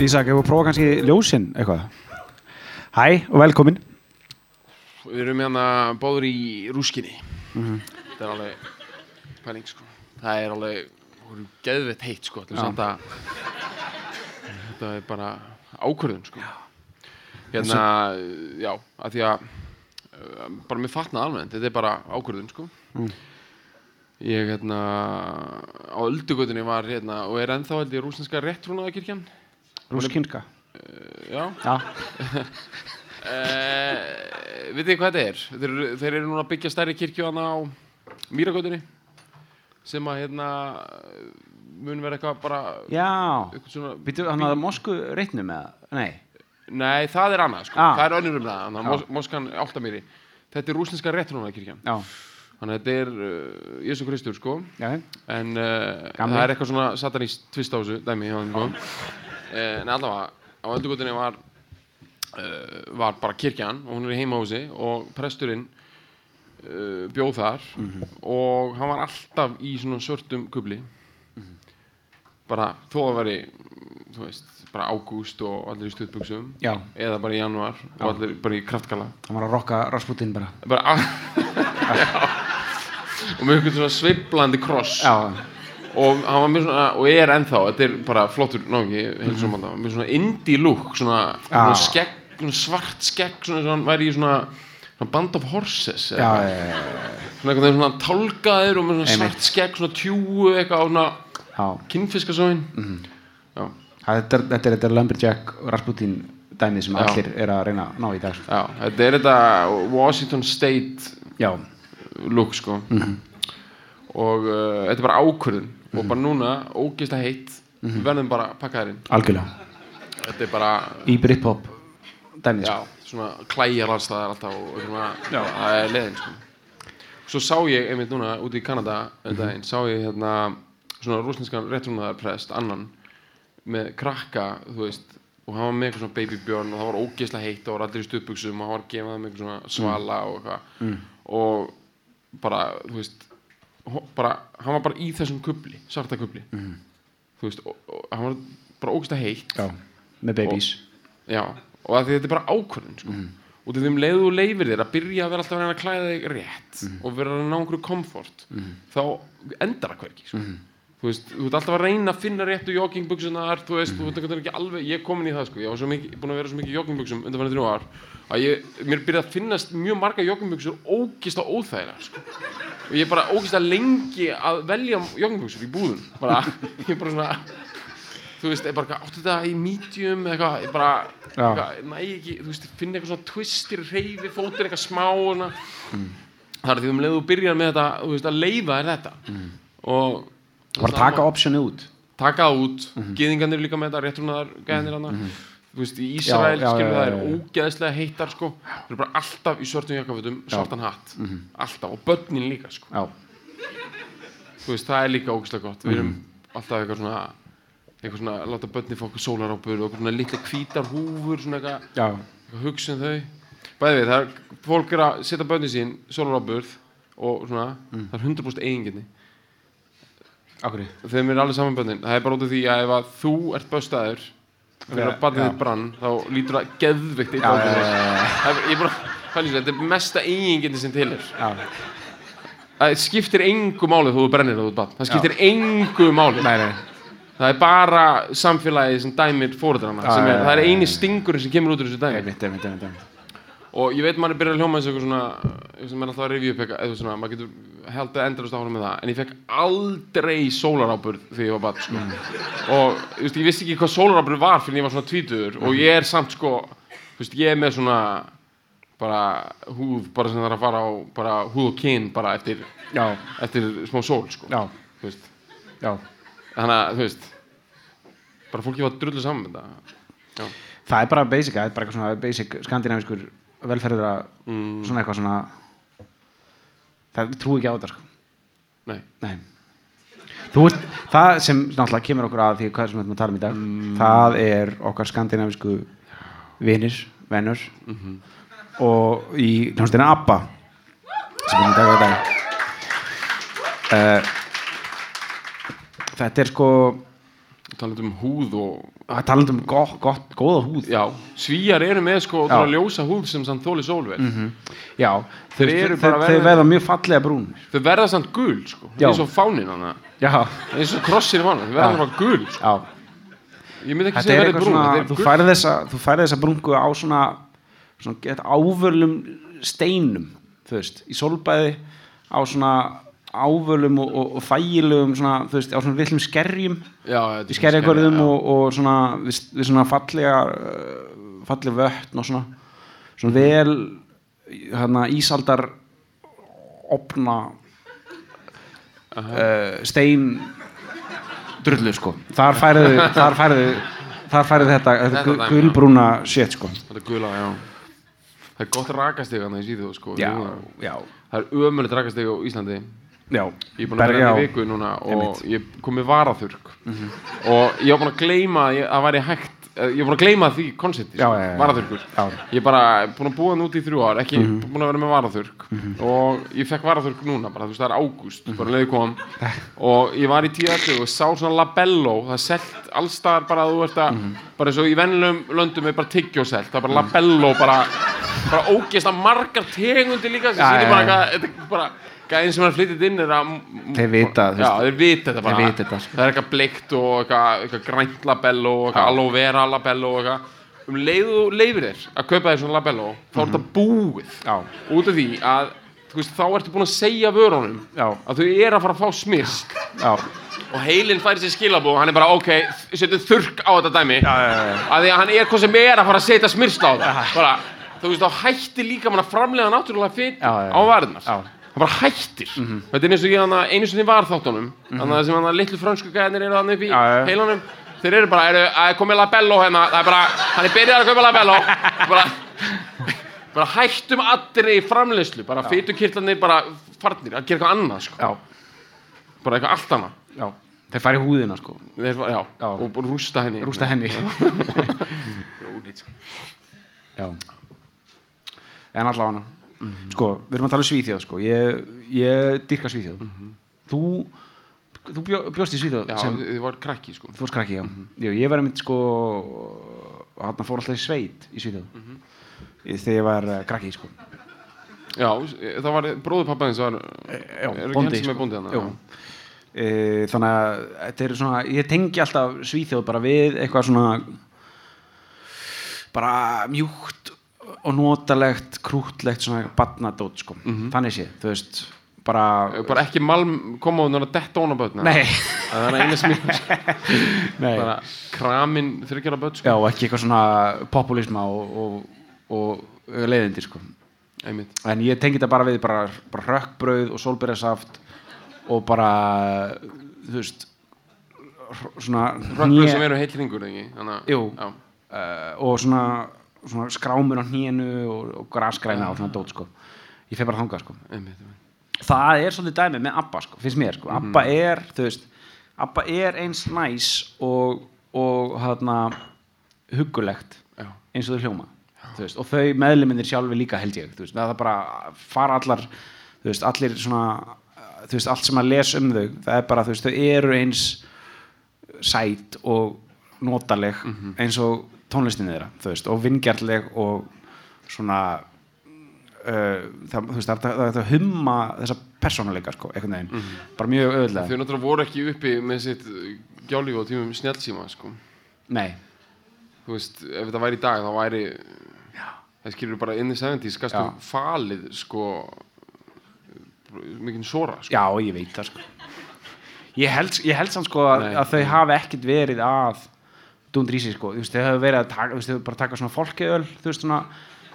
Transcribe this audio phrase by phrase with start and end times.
[0.00, 1.82] Ísak, hefur prófað kannski ljósinn eitthvað.
[2.96, 3.76] Hæ og velkomin.
[5.04, 5.64] Við erum hérna
[6.00, 6.36] báður í
[6.72, 7.18] rúskinni.
[7.52, 8.62] Þetta er alveg
[9.44, 9.84] pæling sko.
[10.22, 10.78] Það er alveg,
[11.18, 12.62] það er geðvett heitt sko Já.
[12.70, 13.04] að,
[14.70, 15.28] þetta er bara
[15.76, 16.44] ákvörðun sko.
[17.52, 17.82] Hérna,
[18.62, 18.70] já,
[19.04, 22.70] að því að uh, bara mér fatnað alveg, þetta er bara ákvörðun sko.
[24.30, 24.80] Ég hérna
[25.92, 29.22] á öldugötunni var hérna og er ennþá held ég rúsneska réttrúnaðakirkjan
[29.90, 30.44] Rúskinska.
[31.30, 31.44] Já.
[31.64, 31.76] Já,
[33.20, 35.40] Uh, vitið hvað þetta er?
[35.60, 37.56] Þeir, þeir eru núna að byggja stærri kirkju hana á
[38.32, 38.78] Mýragötunni
[39.84, 40.46] sem að hérna
[41.84, 42.60] mun vera eitthvað bara
[42.92, 43.10] já.
[43.52, 45.74] eitthvað svona Býtu hann að Mosku reitnum eða?
[45.96, 46.08] Nei.
[46.72, 47.92] Nei, það er annað sko, Ah.
[47.98, 50.00] það er önnur um það Mos Moskan Áltamýri
[50.54, 51.96] Þetta er rúsneska réttrúnaðakirkjan Já,
[52.60, 54.56] Þannig að þetta er uh, Jésu Kristur sko.
[54.80, 54.94] Já,
[55.32, 58.64] en uh, það er eitthvað svona satanist tvist á þessu dæmi hjá þeim sko.
[59.52, 64.62] Uh, en allavega á öldugötunni var uh, var bara kirkjan og hún er í heimahúsi
[64.70, 67.68] og presturinn uh, bjóð þar
[68.22, 70.80] og hann var alltaf í svona svörtum kubli
[72.50, 73.36] bara þó að veri
[74.10, 76.72] þú veist, bara ágúst og allir í stuðbuxum Já.
[76.98, 80.50] eða bara í januar og allir bara í kraftkala hann var að rokka Rasputin bara.
[80.66, 80.96] Bara
[82.00, 82.08] já.
[83.38, 85.00] og með einhvern svona sveiflandi kross.
[85.04, 85.30] Já,
[85.98, 89.94] og hann var með svona, og er ennþá þetta er bara flottur náki mm með
[89.94, 91.80] svona indie look svona, svona Já.
[91.84, 94.34] skegg, svona svart skegg svona svona hann væri í svona,
[94.96, 96.80] svona band of horses já, já, já,
[97.40, 101.06] svona einhvern veginn svona tálkaður og með svona svart skegg svona tjúu eitthvað á svona
[101.92, 102.62] kinnfiskasóin
[103.56, 103.64] já,
[104.00, 106.14] Þetta er, þetta er þetta lumberjack Rasputin
[106.60, 108.60] dæmið sem allir er að reyna að ná í dag sko.
[108.80, 109.34] þetta er þetta
[109.92, 111.18] Washington State
[112.28, 112.80] look sko.
[114.10, 117.50] Og uh, þetta er bara ákvörðun og bara núna, ógeðslega heitt
[117.82, 119.00] við verðum bara að pakka þær inn.
[119.10, 119.66] Algjörlega.
[120.20, 120.70] Þetta er bara
[121.08, 121.68] Í Britpop.
[122.40, 123.08] Dæmið Já, sko.
[123.10, 125.40] svona klæjar alls það er alltaf og svona, Já.
[125.56, 126.32] það er leiðin sko.
[127.30, 130.34] Svo sá ég einmitt núna úti í Kanada um daginn, sá ég hérna
[131.00, 132.88] svona rúsneskan réttrúnaðarprest annan
[133.70, 137.44] með krakka, þú veist og hann var með eitthvað svona babybjörn og það var ógeðslega
[137.44, 140.18] heitt og var allir í stuðbuxum og hann var að gefa þeim eitthvað svona svala
[140.28, 140.98] og eitthvað.
[141.40, 141.72] Og
[142.44, 143.24] bara, þú veist
[144.16, 146.42] bara, hann var bara í þessum kubli svarta kubli.
[147.40, 148.38] Þú veist, og, og hann var
[148.82, 149.54] bara ógeðslega heitt.
[149.56, 149.68] Já,
[150.22, 150.70] með babies.
[151.30, 151.44] Já,
[151.86, 153.18] og að þetta er bara ákvörðun sko.
[153.60, 155.80] og því þeim leiðu og leifir þér að byrja að vera alltaf að reyna að
[155.82, 158.44] klæða þig rétt og vera að ná einhverju komfort
[158.94, 159.02] þá
[159.60, 160.40] endar það hvergi sko.
[161.00, 164.18] þú veist, þú ert alltaf að reyna að finna réttu joggingbuksunar, þú veist, þú veit
[164.20, 166.50] ekki ekki alveg ég er komin í það, sko, ég var mikið, búin að vera
[166.50, 167.86] svo mikið í joggingbuksum undan fyrir þrjú ár
[168.30, 172.24] að ég, mér byrjaði að finnast mjög marga joggingbuksur ógist óþægilega, sko
[172.90, 176.40] og ég er bara ógist lengi að velja joggingbuksur í búðun bara,
[176.88, 177.36] ég er bara svona
[178.40, 180.90] þú veist, ég bara, áttu þetta í medium eða eitthvað, ég bara,
[181.28, 185.50] eitthvað, næ ekki, þú veist, finna eitthvað svona twistir, reyfi, fótir, eitthvað smá og svona.
[186.62, 189.12] það er því um leið þú byrjar með þetta, þú veist, að leifa er þetta.
[189.90, 190.16] Og
[190.80, 191.84] Var að taka optionu út.
[192.20, 195.30] taka út, mm gyðingarnir líka með þetta, réttrúnaðar gæðinir hana þú
[195.78, 198.52] veist, í Ísrael, já, skilur já, það já, er ógeðslega heittar, sko.
[198.66, 201.14] Það er bara alltaf í svörtum jakkafutum, svartan hatt.
[201.66, 202.90] Alltaf, og börnin líka, sko.
[202.90, 203.04] Já,
[204.64, 205.86] þú veist, það er líka ógeðslega gott.
[205.86, 206.16] Við erum
[206.50, 207.20] alltaf eitthvað svona
[208.00, 211.88] eitthvað svona, láta börnin fá okkur sólarápur og eitthvað svona litla hvítar húfur svona eitthvað,
[212.00, 213.16] eitthvað hugsa um þau
[213.80, 214.30] bæði við, það er,
[214.64, 216.68] fólk er að setja börnin sín sólarápur
[217.20, 219.04] og svona það er 100% eiginginni
[220.64, 223.12] okkur þeim er alveg saman börnin, það er bara út af því að ef að
[223.20, 224.24] þú ert böstaður
[224.88, 227.40] að barnið þitt brann þá lítur það geðveikt í
[228.50, 228.92] er- ég er bara,
[229.44, 231.26] lýsir, þetta er mesta eiginginni sem til er.
[232.80, 234.94] Það skiptir engu máli þú brennir það út barn.
[234.98, 236.42] Það skiptir engu máli.
[236.42, 236.72] Nei, nei.
[237.40, 238.04] Það er bara
[238.36, 239.54] samfélagið sem dæmir
[240.28, 243.09] já, það er eini stingurinn sem kemur út úr þessu dæmi
[243.72, 246.24] og ég veit maður er byrjað að hljóma eins og eitthvað svona sem er alltaf
[246.24, 248.96] að rifja upp eitthvað eða svona, maður getur held að endast áfram með það.
[249.00, 249.32] En ég fekk
[249.64, 252.02] aldrei sólaráburð þegar ég var barn sko.
[252.74, 255.78] og þú veist, ég vissi ekki hvað sólaráburð var fyrir ég var svona tvítuður og
[255.78, 257.98] ég er samt sko þú veist, ég er með svona
[259.00, 259.22] bara
[259.72, 262.60] húð bara sem það er að fara á bara húð og kyn bara eftir,
[262.92, 263.04] já,
[263.40, 264.50] eftir smá sól sko.
[264.52, 264.66] Já,
[265.00, 265.30] þú veist,
[265.80, 265.92] já.
[266.56, 267.30] Þannig að þú veist
[268.50, 270.46] bara fólki var drullu saman með þetta já,
[270.90, 273.24] það er bara basic, það er bara eitthvað svona basic skandinaviskur
[273.68, 275.36] velferður mm, svona eitthvað svona
[277.16, 278.04] það trú ekki á þetta sko.
[278.90, 279.00] Nei.
[279.24, 279.34] Nei.
[280.50, 283.38] Veist, það sem náttúrulega kemur okkur að því hvað sem við ætlum að tala um
[283.38, 283.60] í dag
[284.00, 285.76] það er okkar skandinavisku
[286.70, 286.96] vinir,
[287.30, 287.62] vennur.
[288.80, 290.40] Og í hljómsdina ABBA
[291.46, 292.36] sem við erum að taka í dag.
[293.90, 294.36] Uh,
[296.20, 296.66] Þetta er sko
[297.78, 301.02] talað um húð og að tala um gott, gott, góða húð já,
[301.38, 302.60] svíjar eru með sko Já.
[302.62, 302.70] já.
[302.74, 304.18] ljósa húð sem samt þóli sólvel
[305.00, 305.24] Já,
[305.56, 308.90] Þeir þeir, þeir, bara þeir verða- verða mjög fallega brún þau verða samt gul sko
[309.00, 310.46] eins og fánin hana Já,
[310.76, 311.02] eins og
[311.40, 312.64] í mánu, þau verða bara gul sko.
[312.64, 312.80] já
[313.90, 314.74] ég myndi ekki segja er að verði brún
[315.08, 315.74] þú er gul færð þessa,
[316.24, 317.20] þessa brungu á svona,
[318.00, 319.14] svona ávörlum
[319.62, 320.26] steinum,
[320.68, 321.76] þú veist, í solbæði
[322.30, 322.72] á svona
[323.30, 327.58] ávörlum og, og, þægilegum svona, þú veist, á svona villum skerjum já, þetta er í
[327.58, 328.24] skerjagörðum já.
[328.26, 332.42] og, og svona við, við svona fallega uh, fallega vötn og svona
[333.20, 333.74] svona vel
[334.50, 335.68] hérna ísaldar
[336.90, 337.36] opna
[339.14, 340.40] uh, stein
[341.64, 342.14] drullu sko.
[342.34, 343.66] Þar færðu þar færðu
[344.30, 346.70] þar færðu þetta, þetta Þetta gulbrúna shit sko.
[346.88, 347.48] Þetta gula, já.
[348.56, 350.16] Það er gott rakastig hann í síðu sko.
[350.20, 350.32] Já,
[350.82, 350.96] já,
[351.30, 352.80] það er ömulegt rakastig á Íslandi
[353.30, 353.44] já.
[353.78, 356.70] Ég er búin að vera hérna í viku núna og ég kom með varaþurrk.
[357.46, 360.16] Og ég var búin að gleyma að ég- að væri hægt eh, ég var búin
[360.18, 360.66] að gleyma því
[361.60, 362.00] varaþurrkur.
[362.16, 362.24] Já.
[362.26, 362.38] Mhm.
[362.52, 364.36] ég er bara búin að búa hann út í þrjú ár ekki
[364.66, 365.60] búin að vera með varaþurrk.
[366.00, 368.56] Og ég fekk varaþurrk núna bara þú veist það er ágúst Mhm.
[368.56, 369.16] bara leiði kom.
[369.78, 373.70] Og ég var í tíu og sá svona labello það er selt allstaðar bara að
[373.72, 374.34] þú ert að Mhm.
[374.58, 377.84] bara eins og í vennilegum löndum er bara tyggjóselt það er bara labello bara
[378.50, 381.90] bara ógeðst að margar tegundir líka sem sýnir bara eitthvað þetta er bara
[382.30, 383.50] gæðin sem er flyttið inn er að
[383.96, 386.16] Þeir vita, já, þeir vita þetta bara Þeir vita þetta, sko.
[386.16, 390.22] það er eitthvað bleikt og eitthvað, eitthvað grænt labello og eitthvað aloe vera labello og
[390.24, 390.56] eitthvað
[390.90, 394.46] um leið og leifir þér að kaupa þér svona labello þá er þetta búið Mhm.
[394.46, 394.56] Já.
[394.96, 395.68] út af því að
[396.14, 398.06] veist, þá ertu búin að segja vörunum Já.
[398.26, 400.12] að þau eru að fara að fá smyrsk já,
[400.74, 402.48] og heilinn færi sér skilabóð og hann er bara ok,
[402.94, 404.74] setjum þurrk á þetta dæmi já, já, já.
[404.90, 407.34] að því að hann er hvað sem er að fara að setja smyrsla á það
[407.36, 407.52] bara,
[408.02, 410.50] þú veist, þá hættir líka mann að framlega náttúrulega já.
[410.74, 411.22] á varðnar
[411.80, 412.50] Það bara hættir.
[412.90, 414.66] Þetta er eins og ég hann einu sinni var þáttunum.
[414.90, 417.20] Þannig að sem hann litlu frönsku gæðinir eru hann upp í Já, já.
[417.30, 417.60] heilanum
[418.02, 419.84] þeir eru bara, eru, að komið labello hérna.
[419.88, 420.18] Það er bara,
[420.56, 421.54] hann er byrjað að kaupa labello.
[422.10, 422.24] Bara,
[423.54, 425.44] bara hættum allri framleiðslu.
[425.48, 426.58] Bara fytukirtlanir bara
[427.00, 428.32] farnir að gera eitthvað annað sko.
[429.46, 430.18] bara eitthvað allt annað.
[430.36, 430.50] Já.
[430.92, 431.78] þeir fara í húðina sko.
[431.96, 432.68] Þeir, já, Já.
[432.68, 433.64] og rústa henni.
[433.64, 434.12] Rústa henni.
[437.16, 437.30] Já.
[438.90, 439.59] En allavega
[440.12, 441.40] sko, við erum að tala um Svíþjóð sko.
[441.42, 441.82] Ég,
[442.12, 443.22] ég dyrka Svíþjóð.
[443.90, 444.02] Þú,
[445.10, 447.30] þú bjó, bjóst í Svíþjóð já, sem, þið var krakki sko.
[447.32, 447.84] þú varst krakki, já.
[448.26, 448.98] Jú, ég var einmitt sko
[450.40, 452.02] hann fór alltaf í sveit í Svíþjóð.
[452.84, 454.10] Þegar ég var uh, krakki sko.
[455.18, 455.30] Já,
[455.82, 458.36] það var bróður pappaðins var já, er ekki henn sem er sko.
[458.38, 458.92] bóndi hann.
[459.70, 459.86] E,
[460.30, 464.06] þannig að þetta er svona ég tengi alltaf Svíþjóð bara við eitthvað svona
[466.14, 466.32] bara
[466.70, 467.19] mjúkt
[467.84, 470.56] og notalegt, krútlegt svona badnadót sko,
[470.92, 471.78] þannig sé þú veist,
[472.26, 472.42] bara
[472.88, 475.22] bara ekki malm koma og náttúrulega detta óna börn nei,
[475.70, 475.94] það er
[477.64, 477.76] nei.
[477.78, 477.94] bara
[478.34, 479.76] kramin börn já, sko.
[479.80, 480.42] og ekki eitthvað svona
[480.92, 482.04] populisma og, og,
[482.52, 483.80] og leiðindi sko
[484.44, 487.98] einmitt en ég tengi þetta bara við bara, bara rökkbrauð og sólbyrjasaft
[488.70, 489.08] og bara
[490.28, 490.68] þú veist
[491.70, 493.84] hné- sem eru heill hringur ekki
[494.28, 494.40] Jú.
[494.56, 494.68] já.
[494.68, 496.28] uh, og svona,
[496.66, 499.66] svona skrámur á hnénu og, og grasgræna og svona dót sko.
[500.30, 500.96] ég fer bara þangað sko.
[502.00, 504.12] það er svolítið dæmi með ABBA sko, finnst mér sko.
[504.14, 505.26] ABBA er þú veist,
[505.80, 508.96] ABBA er eins næs og, og hérna
[509.96, 510.88] huggulegt Já.
[511.14, 511.68] eins og þau hljóma
[512.20, 516.66] veist, og þau meðluminir sjálfi líka held ég veist, það bara fara allar þú veist,
[516.66, 517.24] allir svona
[518.06, 520.56] þú veist, allt sem að lesa um þau það er bara, þú veist, þau eru
[520.56, 520.84] eins
[522.00, 522.98] sæt og
[523.44, 523.98] notaleg
[524.40, 527.26] eins og tónlistinni þeirra veist, og vingjarleg og
[527.90, 533.18] svona uh, það, veist, það er það er hægt að humma þessa persónuleika sko, einhvern
[533.18, 536.08] veginn, bara mjög auðvitað þau náttúrulega voru ekki uppi með sitt
[536.70, 538.12] gjálíf á tímum snjálfsíma sko.
[538.70, 538.92] nei,
[539.86, 541.44] þú veist, ef þetta væri í dag þá væri
[542.60, 544.10] það skilur bara in the 70s gastu Já.
[544.24, 545.26] falið sko
[547.20, 547.94] mikinn sora sko.
[547.94, 548.84] Já, ég veit það sko.
[550.00, 553.06] Ég held, ég held samt sko að, að þau hafi ekkert verið að
[553.74, 556.00] dundrísi sko, þú veist, þau hafi verið að taka, þú veist, þau hafi bara taka
[556.00, 557.20] svona fólkiöl, þú veist, svona,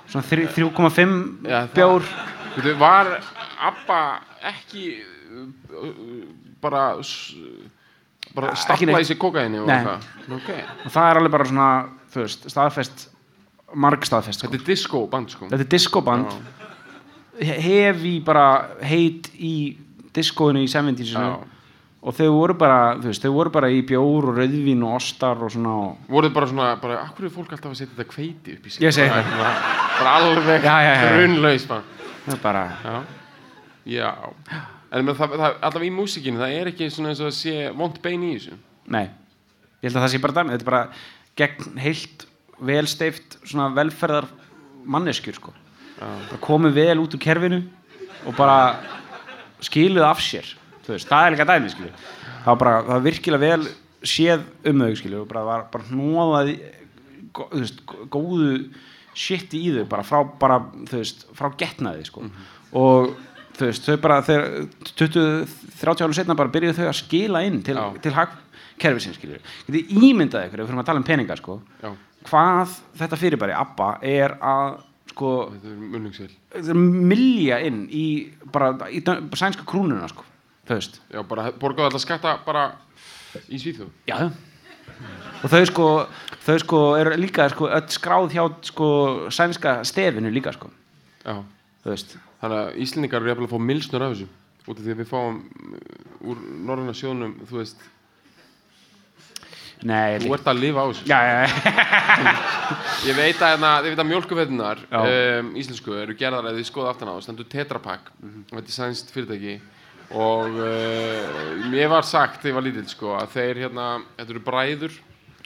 [0.08, 2.10] svona þrjú- 3,5 Já, það- bjór
[2.56, 3.12] Veitu, var
[3.66, 4.02] Abba
[4.52, 4.86] ekki
[5.32, 5.48] uh,
[6.62, 6.84] bara
[8.36, 9.06] bara Ekki stapla neitt.
[9.06, 9.76] í sig kokaini og Nei.
[9.78, 10.62] eitthvað okay.
[10.86, 11.70] og það er alveg bara svona,
[12.14, 13.08] þú veist, staðfest
[13.76, 14.48] marg staðfest sko.
[14.52, 16.32] þetta er disco band sko Þetta er diskoband
[17.40, 18.46] hefi bara
[18.84, 19.78] heit í
[20.16, 21.26] diskóinu í 70s Já.
[22.06, 25.42] Og þau voru bara, þú veist, þau voru bara í bjór og rauðvín og ostar
[25.42, 26.04] og svona og...
[26.12, 28.86] voruð bara svona, bara, akkur er fólk alltaf að setja þetta kveiti upp í sig?
[28.86, 29.54] Ég segi bara,
[29.98, 31.06] bara, alveg Já, já, já.
[31.16, 32.06] grunlaus bara.
[32.28, 32.96] það er bara, já,
[33.96, 34.12] já.
[34.96, 37.98] En það, það, allavega í músikinu það er ekki svona eins og að sé vond
[38.04, 38.60] bein í þessu.
[38.94, 39.06] Nei.
[39.82, 40.84] Ég held að það sé bara dæmi, þetta er bara
[41.42, 42.28] gegn heilt
[42.70, 44.30] velsteift svona velferðar
[44.86, 45.56] manneskjur sko.
[45.98, 47.64] Bara komið vel út úr kerfinu
[48.30, 48.60] og bara
[49.66, 50.54] skiluð af sér
[50.94, 51.70] veist, það er líka dæmi
[52.46, 53.68] það var bara, það var virkilega vel
[54.06, 55.84] séð um þau skilju bara var bara
[57.34, 57.50] gó-
[58.14, 58.50] góðu
[59.16, 62.26] shit í þau bara frá, bara, þú veist, frá getnaði sko.
[62.76, 63.14] Og
[63.56, 64.68] þú veist, þau bara þegar
[65.00, 69.40] 20-30 ára setna bara byrjuðu þau að skila inn til, til hagkerfisins skilju
[69.70, 71.94] getið ímyndað ykkur, ef við fyrir að tala um peninga sko já,
[72.30, 74.78] hvað þetta fyrirbæri, ABBA, er að
[75.14, 76.80] sko, þetta er er
[77.14, 78.06] milja inn í
[78.52, 79.00] bara í
[79.40, 80.26] sænska krúnuna sko,
[80.66, 81.00] þú veist.
[81.14, 82.68] Já, bara borgaðu alltaf skatta bara
[83.50, 83.90] í Svíþjóð.
[84.10, 84.20] Já.
[85.44, 85.88] Og þau sko,
[86.46, 88.88] þau sko eru líka sko öll skráð hjá sko
[89.34, 90.72] sænska stefinu líka sko.
[91.26, 91.42] Já,
[91.84, 94.30] þú veist, þannig að Íslendingar eru jafnvel að fá milsnur af þessu
[94.66, 97.84] út af því að við fáum uh, úr norræna sjónum, þú veist.
[99.86, 101.06] Nei þú ert að lifa á þessu.
[101.12, 102.34] Já, já, já,
[103.10, 107.12] Ég veit að, hérna, veit að mjölkufettunar um, íslensku eru gerðar eða þið skoða aftan
[107.12, 108.10] á, stendur Tetra Pak.
[108.24, 109.60] Og þetta er sænst fyrirtæki
[110.14, 114.44] og uh, mér var sagt þegar ég var lítill sko að þeir hérna, þetta eru
[114.46, 115.02] bræður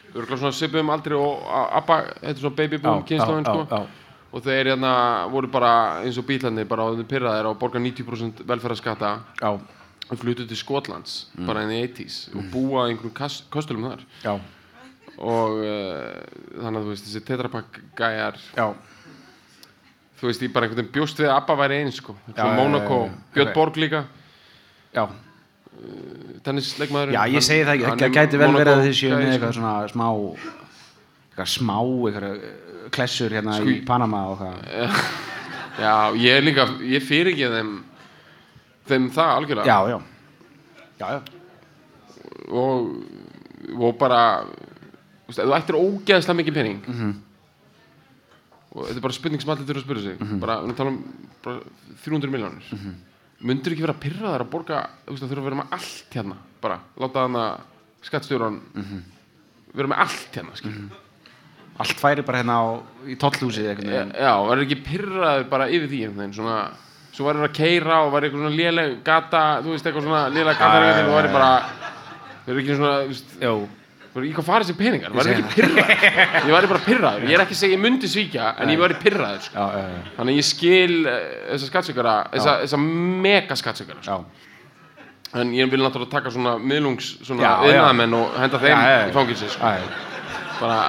[0.10, 3.82] örgulega svona svipuðum aldrei og Abba, þetta er svona baby boom já, sko.
[4.30, 4.94] og þeir hérna
[5.32, 5.74] voru bara
[6.04, 9.14] eins og bílarnir bara á þeim pyrraðir og borga 90% velferðarskatta
[9.50, 14.06] og flutu til Skotlands bara inn í 80s og búa einhverjum kostulum þar.
[14.26, 14.34] Já,
[15.20, 16.22] og uh,
[16.56, 18.68] þannig að þú veist þessi Tetra Pak gæjar já,
[20.20, 23.04] þú veist, ég bara einhvern veginn bjóst við að Abba væri eins sko, já, Monaco.
[23.36, 23.54] Björn.
[23.56, 24.06] Borg líka
[24.96, 25.04] já.
[26.44, 29.54] tennisleikmaðurinn já ég segi það ekki, það gæti vel verið að þið séu með eitthvað
[29.58, 30.08] svona smá
[31.30, 34.56] eitthvað smá, eitthvað eh, klessur hérna í Panama og hvað
[35.86, 37.72] já, ég er líka, ég fyrir ekki þeim
[38.90, 40.00] þeim það algjörlega já, já,
[41.00, 41.22] já, já.
[42.50, 42.92] og,
[43.78, 44.22] og bara
[45.30, 47.12] þú ættir ógeðslega mikið pening Mhm.
[48.70, 50.92] og þetta er bara spurning sem allir þurfa að spyrja sig bara, erum að tala
[50.94, 51.00] um
[51.46, 51.62] bara
[52.04, 52.98] 300 miljónir mm Mhm.
[53.42, 55.76] Myndur ekki vera að pyrra þær að borga þú veist, að þurfa að vera með
[55.78, 57.44] allt hérna bara, láta hana
[58.04, 59.04] skattstjóran Mhm.
[59.74, 60.90] vera með allt hérna skilur
[61.80, 62.66] allt færi bara hérna á,
[63.08, 64.12] í tollhúsið Já, veginn.
[64.12, 66.58] já, verður ekki pyrraður bara yfir því einhvern veginn, svona,
[67.14, 70.58] svo verður að keira og verður eitthvað svona léleg gata, þú veist, eitthvað svona léleg
[70.60, 70.80] gata
[72.46, 73.38] verður ekki svona, þú veist,
[74.18, 77.44] í hvað farið sér peningar, verður segi ekki pyrraður ég verður bara pyrraður, ég er
[77.44, 79.54] ekki að segja ég myndi svíkja en ég verður pyrraður, sko.
[79.54, 81.20] já, já, já, þannig ég skil uh,
[81.52, 82.80] þessa skattsökara, þessa, þessa
[83.28, 84.18] mega skattsökara, sko.
[85.44, 89.74] en ég vil náttúrulega taka svona miðlungs, svona yðnaðamenn og henda þeim í fangilsi, sko.
[90.58, 90.82] bara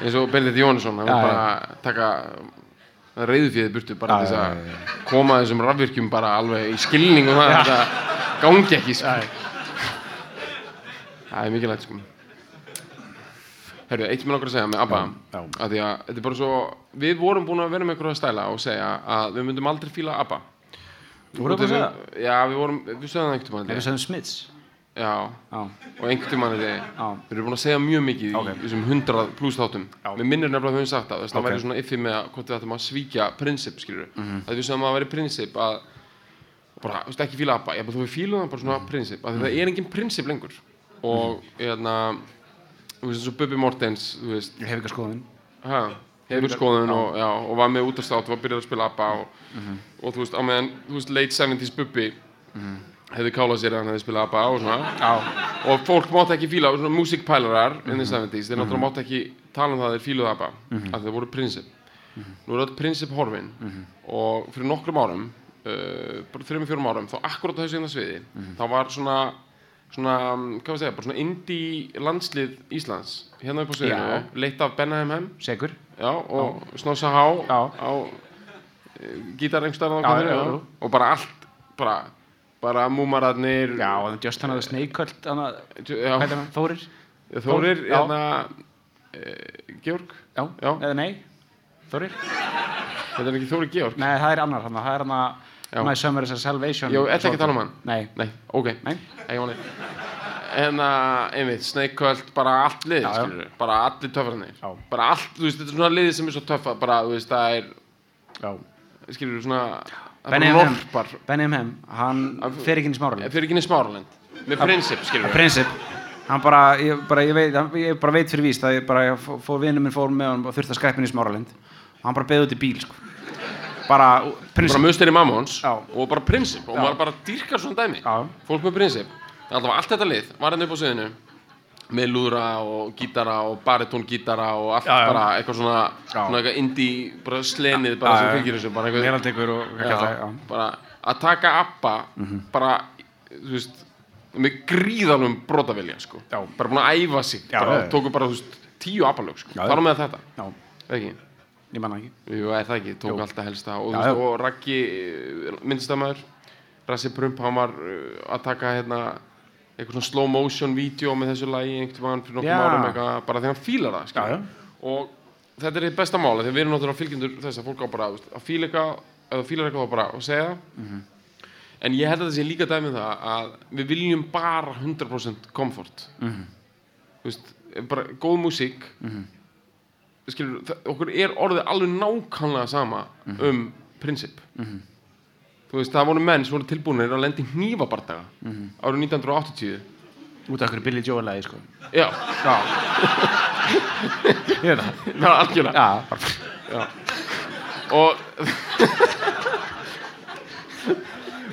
[0.00, 2.10] eins og Benedikt Jónsson hann vil bara taka
[3.16, 7.86] reyðufíðið burtu bara til þess að koma þessum rafvirkjum bara alveg í skilning og það
[8.40, 9.16] gangi ekki sko.
[11.30, 12.04] það er mikilvægt sko
[13.88, 15.40] Herru, eitt með okkur að segja með ABBA Já, já.
[15.62, 16.50] að því að þetta er bara svo
[16.98, 20.16] við vorum búin að vera með að stæla og segja að við myndum aldrei fíla
[20.24, 20.40] ABBA.
[21.36, 23.84] Voruð Út af þið að því- Já, við vorum, við sögðum það einhvern Ef við
[23.86, 24.34] segðum Smiths.
[24.96, 25.58] Já, Já,
[26.00, 27.06] og einhvern Já.
[27.28, 28.46] við erum búin að segja mjög mikið Ok.
[28.48, 29.84] í þessum 100 pluss þáttum.
[30.16, 32.30] Við minnir nefnilega að við höfum sagt það að það væri svona iffi með að
[32.32, 34.40] hvort við ættum að svíkja prinsip skilur Mhm.
[34.48, 35.80] að við sögum að það væri prinsip að
[36.82, 38.88] bara, þú veist ekki fíla ABBA, ég bara þú fílum það bara svona Mhm.
[38.88, 40.52] prinsip, að það er engin prinsip lengur.
[41.04, 42.16] Og hérna
[43.06, 45.22] þú veist eins og Bubi Mortens þú veist, ég hef ekki skoðun.
[45.66, 45.80] Ha,
[46.30, 49.46] hefur skoðun og, já, og var með útastátt var byrjað að spila ABBA og,
[50.02, 52.08] og þú veist, á meðan, þú veist, late 70s Bubi
[53.14, 54.92] hefði kálað sér að hann hefði spilað ABBA og svona.
[54.98, 55.12] Já,
[55.70, 59.20] og fólk mátt ekki fíla, svona músikpælarar in the 70s, þeir náttúrulega mátt ekki
[59.54, 60.48] tala um það að þeir fíluðu ABBA,
[60.92, 61.64] að þeir voru prinsip.
[62.46, 63.52] Nú er öll prinsip horfin
[64.08, 65.24] og fyrir nokkrum árum
[65.66, 67.76] uh, bara þreim fjórum árum, þá akkurat á þessu
[69.94, 74.00] svona um, hvað var að segja, bara svona indie landslið Íslands hérna upp á Já.
[74.34, 77.60] leitt af Bennaheim Hem Segur já, og Snossa Há Já.
[77.80, 77.90] á
[79.00, 80.60] e, gítar einhverstaðar Já, já, já, já.
[80.80, 81.96] og bara allt bara,
[82.60, 85.52] bara múmararnir Já, og Just Snake Cult hana,
[85.84, 86.46] já, Hvað er hann?
[86.54, 86.86] Þórir?
[87.42, 87.96] Þórir, Já.
[87.96, 88.20] hérna
[89.12, 90.48] e, Georg, Já.
[90.62, 90.72] Já.
[90.80, 91.10] Eða nei?
[91.90, 92.10] Þórir?
[93.16, 95.52] þetta er ekki Þórir Georg Nei, það er annar hann Það er hann að
[95.84, 97.70] My Summer is a Salvation Já, ætla ekki að tala um hann?
[97.84, 98.08] Nei.
[98.16, 98.68] Nei, ok.
[98.84, 98.96] Nei.
[100.56, 103.24] En að, einmitt, Snake Cult, bara allt lið, Já, já.
[103.26, 104.54] skilur Bara allir töffarnir.
[104.62, 104.70] Já.
[104.90, 107.28] Bara allt, þú veist, þetta er svona liðið sem er svo töffa Bara, þú veist,
[107.28, 107.66] það er,
[108.40, 108.52] Já.
[109.18, 109.60] skilur svona
[110.26, 110.56] Það Benny er M.
[110.56, 111.52] bara Hem norpar Benny M.
[111.58, 112.22] Hem Hann
[112.64, 114.16] fer ekki inn í smáralinn Fyrir ekki inn í smáralind.
[114.46, 115.76] Með prinsip, skilur við Prinsip.
[116.26, 119.04] Hann bara, ég, bara, ég, veit, hann, ég bara veit fyrir víst að ég bara,
[119.12, 121.52] ég fó- fór vinnu minn fór með hann og þurfti að skræpa inn í smáralind.
[122.00, 122.94] Og hann bara beði út í bíl, sko
[123.88, 124.80] bara, Bara prinsip.
[124.80, 125.60] musteri mammons.
[125.64, 126.68] Og bara prinsip.
[126.68, 128.02] Og maður bara dýrkar svona dæmi.
[128.02, 128.26] Já.
[128.48, 129.06] Fólk með prinsip.
[129.50, 131.06] Alltaf allt þetta lið Var hérna upp á sviðinu.
[131.96, 135.06] Með lúðra og gítara og baritóngítara og allt Já, já.
[135.06, 138.32] bara eitthvað svona, svona eitthvað indie, bara slenið bara sem já.
[138.34, 140.66] fylgir þessu, bara eitthvað bara
[141.06, 141.92] að taka appa
[142.52, 142.72] bara,
[143.30, 143.84] þú veist
[144.34, 146.18] með gríðalum brotavilja sko.
[146.30, 147.46] Bara búin að æfa sig.
[147.52, 149.54] Bara, tóku bara, veist, tíu appalög sko.
[149.54, 150.50] Þar á með þetta,
[150.90, 151.14] ekki
[151.76, 153.20] ég manna ekki Jú, er það ekki, tók Jú.
[153.26, 154.14] alltaf helsta og, Já, já.
[154.16, 154.78] og Raggi
[155.62, 156.22] minnstamæður
[156.88, 159.00] Rassi Prump, hann var uh, að taka hérna
[159.76, 162.60] eitthvað svona slow motion vídeo með þessu lagi einhvern veginn fyrir nokkum Já.
[162.62, 164.30] árum eitthvað, bara því hann fílar það skilur.
[164.30, 165.10] Já, og
[165.60, 168.06] þetta er eitt besta máli þegar við erum náttúrulega fylgjendur þess að fólk á bara
[168.14, 169.02] að fíla eitthvað,
[169.34, 170.56] þú fílar eitthvað bara og segja það
[170.86, 171.02] Mhm.
[171.86, 176.06] en ég held að það sé líka dæmið það að við viljum bara 100% komfort
[176.22, 176.46] Mhm.
[177.20, 177.52] þú veist,
[177.88, 178.80] bara góð músík
[180.28, 183.40] skilur, okkur er orðið alveg nákvæmlega sama Mhm.
[183.48, 184.40] um prinsip.
[185.70, 188.68] Þú veist, það voru menn sem voru tilbúinir að lendi hnífabardaga Mhm.
[188.82, 189.80] árið 1980
[190.48, 191.56] Út af hverju Billy Joel lagi, sko.
[191.92, 192.10] Já,
[192.44, 192.60] Já.
[194.62, 194.92] Ég veit það.
[195.04, 195.74] Það var algjörlega.
[195.74, 196.20] Já, bara
[197.90, 198.16] og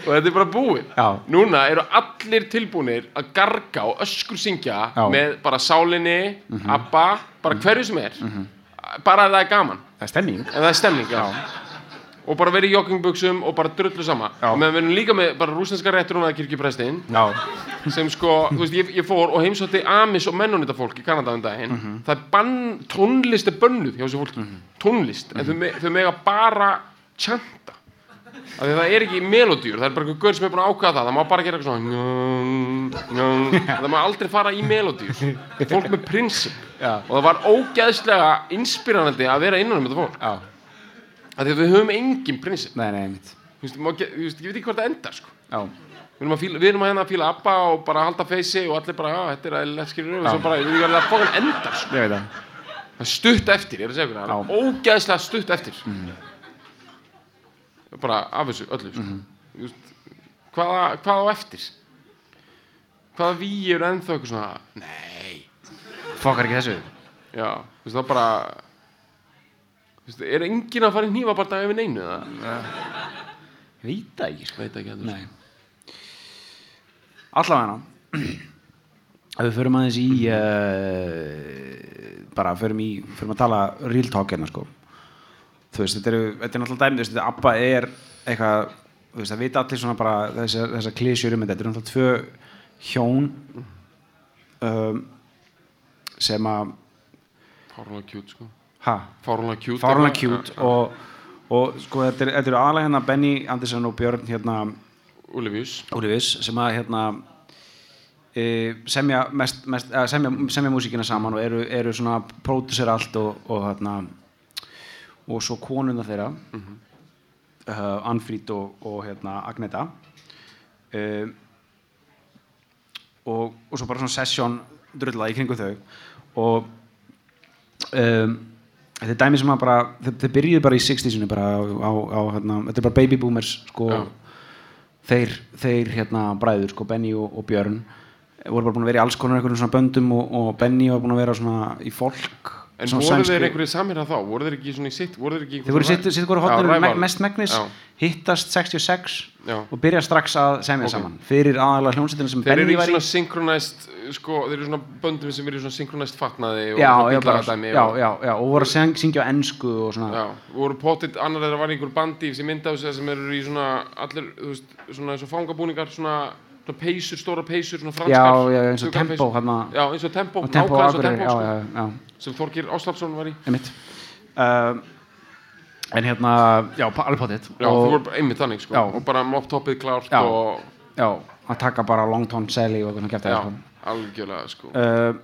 [0.04, 0.84] og þetta er bara búið.
[0.98, 1.08] Já.
[1.32, 5.08] núna eru allir tilbúinir að garga og öskur syngja Já.
[5.10, 6.36] Með bara sálinni,
[6.68, 8.12] abba bara hverju sem er
[9.04, 11.24] bara að það er gaman, Það er stemming en það er stemning já.
[12.28, 14.30] og bara verið í joggingbuxum og bara drullu sama.
[14.42, 14.50] Já.
[14.52, 17.34] og meðan við erum líka með bara rúsneska rétturuna kirkjuprestin Já.
[17.92, 21.34] Sem sko, þú veist, ég, ég fór og heimsótti Amis og mennunita fólk í Kanada
[21.36, 21.72] um daginn.
[21.76, 21.98] Mhm.
[22.06, 24.46] það er bann, tónlist er bönnuð hjá þessu fólki,
[24.80, 25.34] tónlist.
[25.36, 26.70] En þau, me, þau mega bara
[27.18, 27.76] tjanta
[28.54, 30.62] af því að það er ekki melodýr það er bara einhver gaur sem er búin
[30.64, 31.06] að ákvaða það.
[31.08, 33.04] Það má bara gera eitthvað svona
[33.82, 35.14] það má aldrei fara í melodýr
[35.72, 36.56] fólk með prinsip.
[36.84, 36.94] Já.
[37.08, 40.20] og það var ógeðslega inspirerandi að vera innan um þetta fólk.
[41.34, 42.76] Af því að við höfum engin prinsip.
[42.78, 45.14] Nei, nei, mitt Þú veist, má ge- þú veist, ég veit ekki hvort það endar
[45.16, 45.30] sko.
[45.54, 48.62] Við erum, að fíla, við erum að hérna að fíla Abba og bara halda feysi
[48.68, 51.40] og allir bara, já, þetta er eðlilegt skilur og svo bara, við erum að fókan
[51.40, 51.96] endar sko.
[51.96, 52.28] Það.
[52.94, 54.36] Það er stutt eftir, ég er að segja ykkur það Já.
[54.36, 55.80] er ógeðslega stutt eftir
[58.02, 59.06] bara af þessu öllu sko.
[59.54, 59.94] Þú veist,
[60.56, 61.66] hvaða, hvað á eftir?
[63.18, 64.52] Hvaða víi eru ennþá eitthvað svona
[64.82, 65.36] nei,
[66.24, 66.78] Fokkar ekki þessu.
[67.34, 67.50] Já,
[67.82, 68.28] þú veist það bara
[70.04, 72.24] þú veist, er enginn að fara í hnífabarta yfir neinu það
[73.84, 74.64] Ég veit það ekki, sko.
[74.64, 75.00] Ekki að
[77.34, 77.76] Allavega
[79.34, 81.64] Ef við förum aðeins í uh,
[82.38, 84.68] bara förum í förum að tala real talk hérna sko
[85.74, 87.90] þú veist, þetta, eru, þetta er náttúrulega dæmi þú veist, þetta ABBA er
[88.24, 88.72] eitthvað
[89.14, 91.92] þú veist, það vita allir svona bara þessar, þessar klísjur um þetta, þetta eru náttúrulega
[91.94, 92.44] tvö
[92.84, 93.30] hjón
[94.68, 95.04] um,
[96.20, 96.74] sem að
[97.74, 98.48] fárlega kjút sko.
[98.84, 100.96] Ha, fárlega kjút fárlega cute og,
[101.54, 104.58] og sko þetta eru er aðalega hérna Benny Andersson og Björn hérna
[105.34, 107.04] Úlefjus Úlfis sem að hérna
[108.36, 108.44] e,
[108.86, 113.66] semja, mest, mest, semja, semja músíkina saman og eru, eru svona pródusser allt og, og
[113.70, 114.02] hérna
[115.28, 116.30] og svo konuna þeirra
[117.68, 119.88] uh, Anfrít og, og hérna Agneta.
[120.94, 121.30] Uh,
[123.26, 124.60] og, og svo bara svona session
[124.94, 125.76] drulla í kringu þau.
[126.44, 126.68] Og
[127.94, 128.36] um,
[129.00, 131.92] þetta er dæmi sem að bara þau, þau byrjuðu bara í 60-sinu bara á, á,
[131.92, 133.90] á hérna, þetta er bara baby boomers sko.
[133.90, 134.04] Já.
[135.10, 137.82] þeir, þeir hérna bræður sko, Benny og, og Björn
[138.44, 141.00] voru bara búin að vera í alls konar einhverjum svona böndum og, og Benny var
[141.04, 144.16] búin að vera svona í fólk En voru sænskri- þeir einhverju samherja þá?
[144.26, 145.16] Voru þeir ekki svona í sitt?
[145.20, 146.96] Voru þeir ekki þeir voru sitt, sitt voru rival.
[146.98, 147.54] mest megnis
[148.02, 149.58] hittast 66 Já.
[149.72, 150.92] og byrja strax að semja Ok.
[150.92, 154.66] saman fyrir aðalega hljónsettina sem Þeir eru Benny var í svona synkronæst sko, þeir eru
[154.66, 157.14] svona böndum sem eru svona synkronæst fatnaði og svona
[157.74, 161.16] já, já, já, og voru að syng- syngja á ennsku og svona já, voru pottit
[161.18, 164.34] annar þeirra var í einhver bandi sem mynda á sig sem eru í svona allir,
[164.36, 166.32] þú veist, svona eins og fangabúningar svona
[166.64, 168.54] svona peysur, stóra peysur, svona já, franskar.
[168.54, 171.42] Já, eins og tempo hérna, já, eins og tempo, nákvæmlega eins og tempo já, sko,
[171.42, 173.34] já, já, sem Þorgir Ástafsson var í.
[173.46, 173.72] Einmitt.
[174.38, 174.80] Uh,
[175.94, 176.32] en hérna,
[176.78, 178.74] já, alveg potið já, þú voru einmitt þannig sko.
[178.74, 178.82] Já.
[178.88, 180.24] og bara mop-toppið klárt Já.
[180.24, 180.62] og
[180.98, 181.10] já,
[181.50, 183.54] að taka bara long tone seli og eitthvað kæft já, sko.
[183.92, 184.72] algjörlega sko.
[184.72, 185.20] Uh,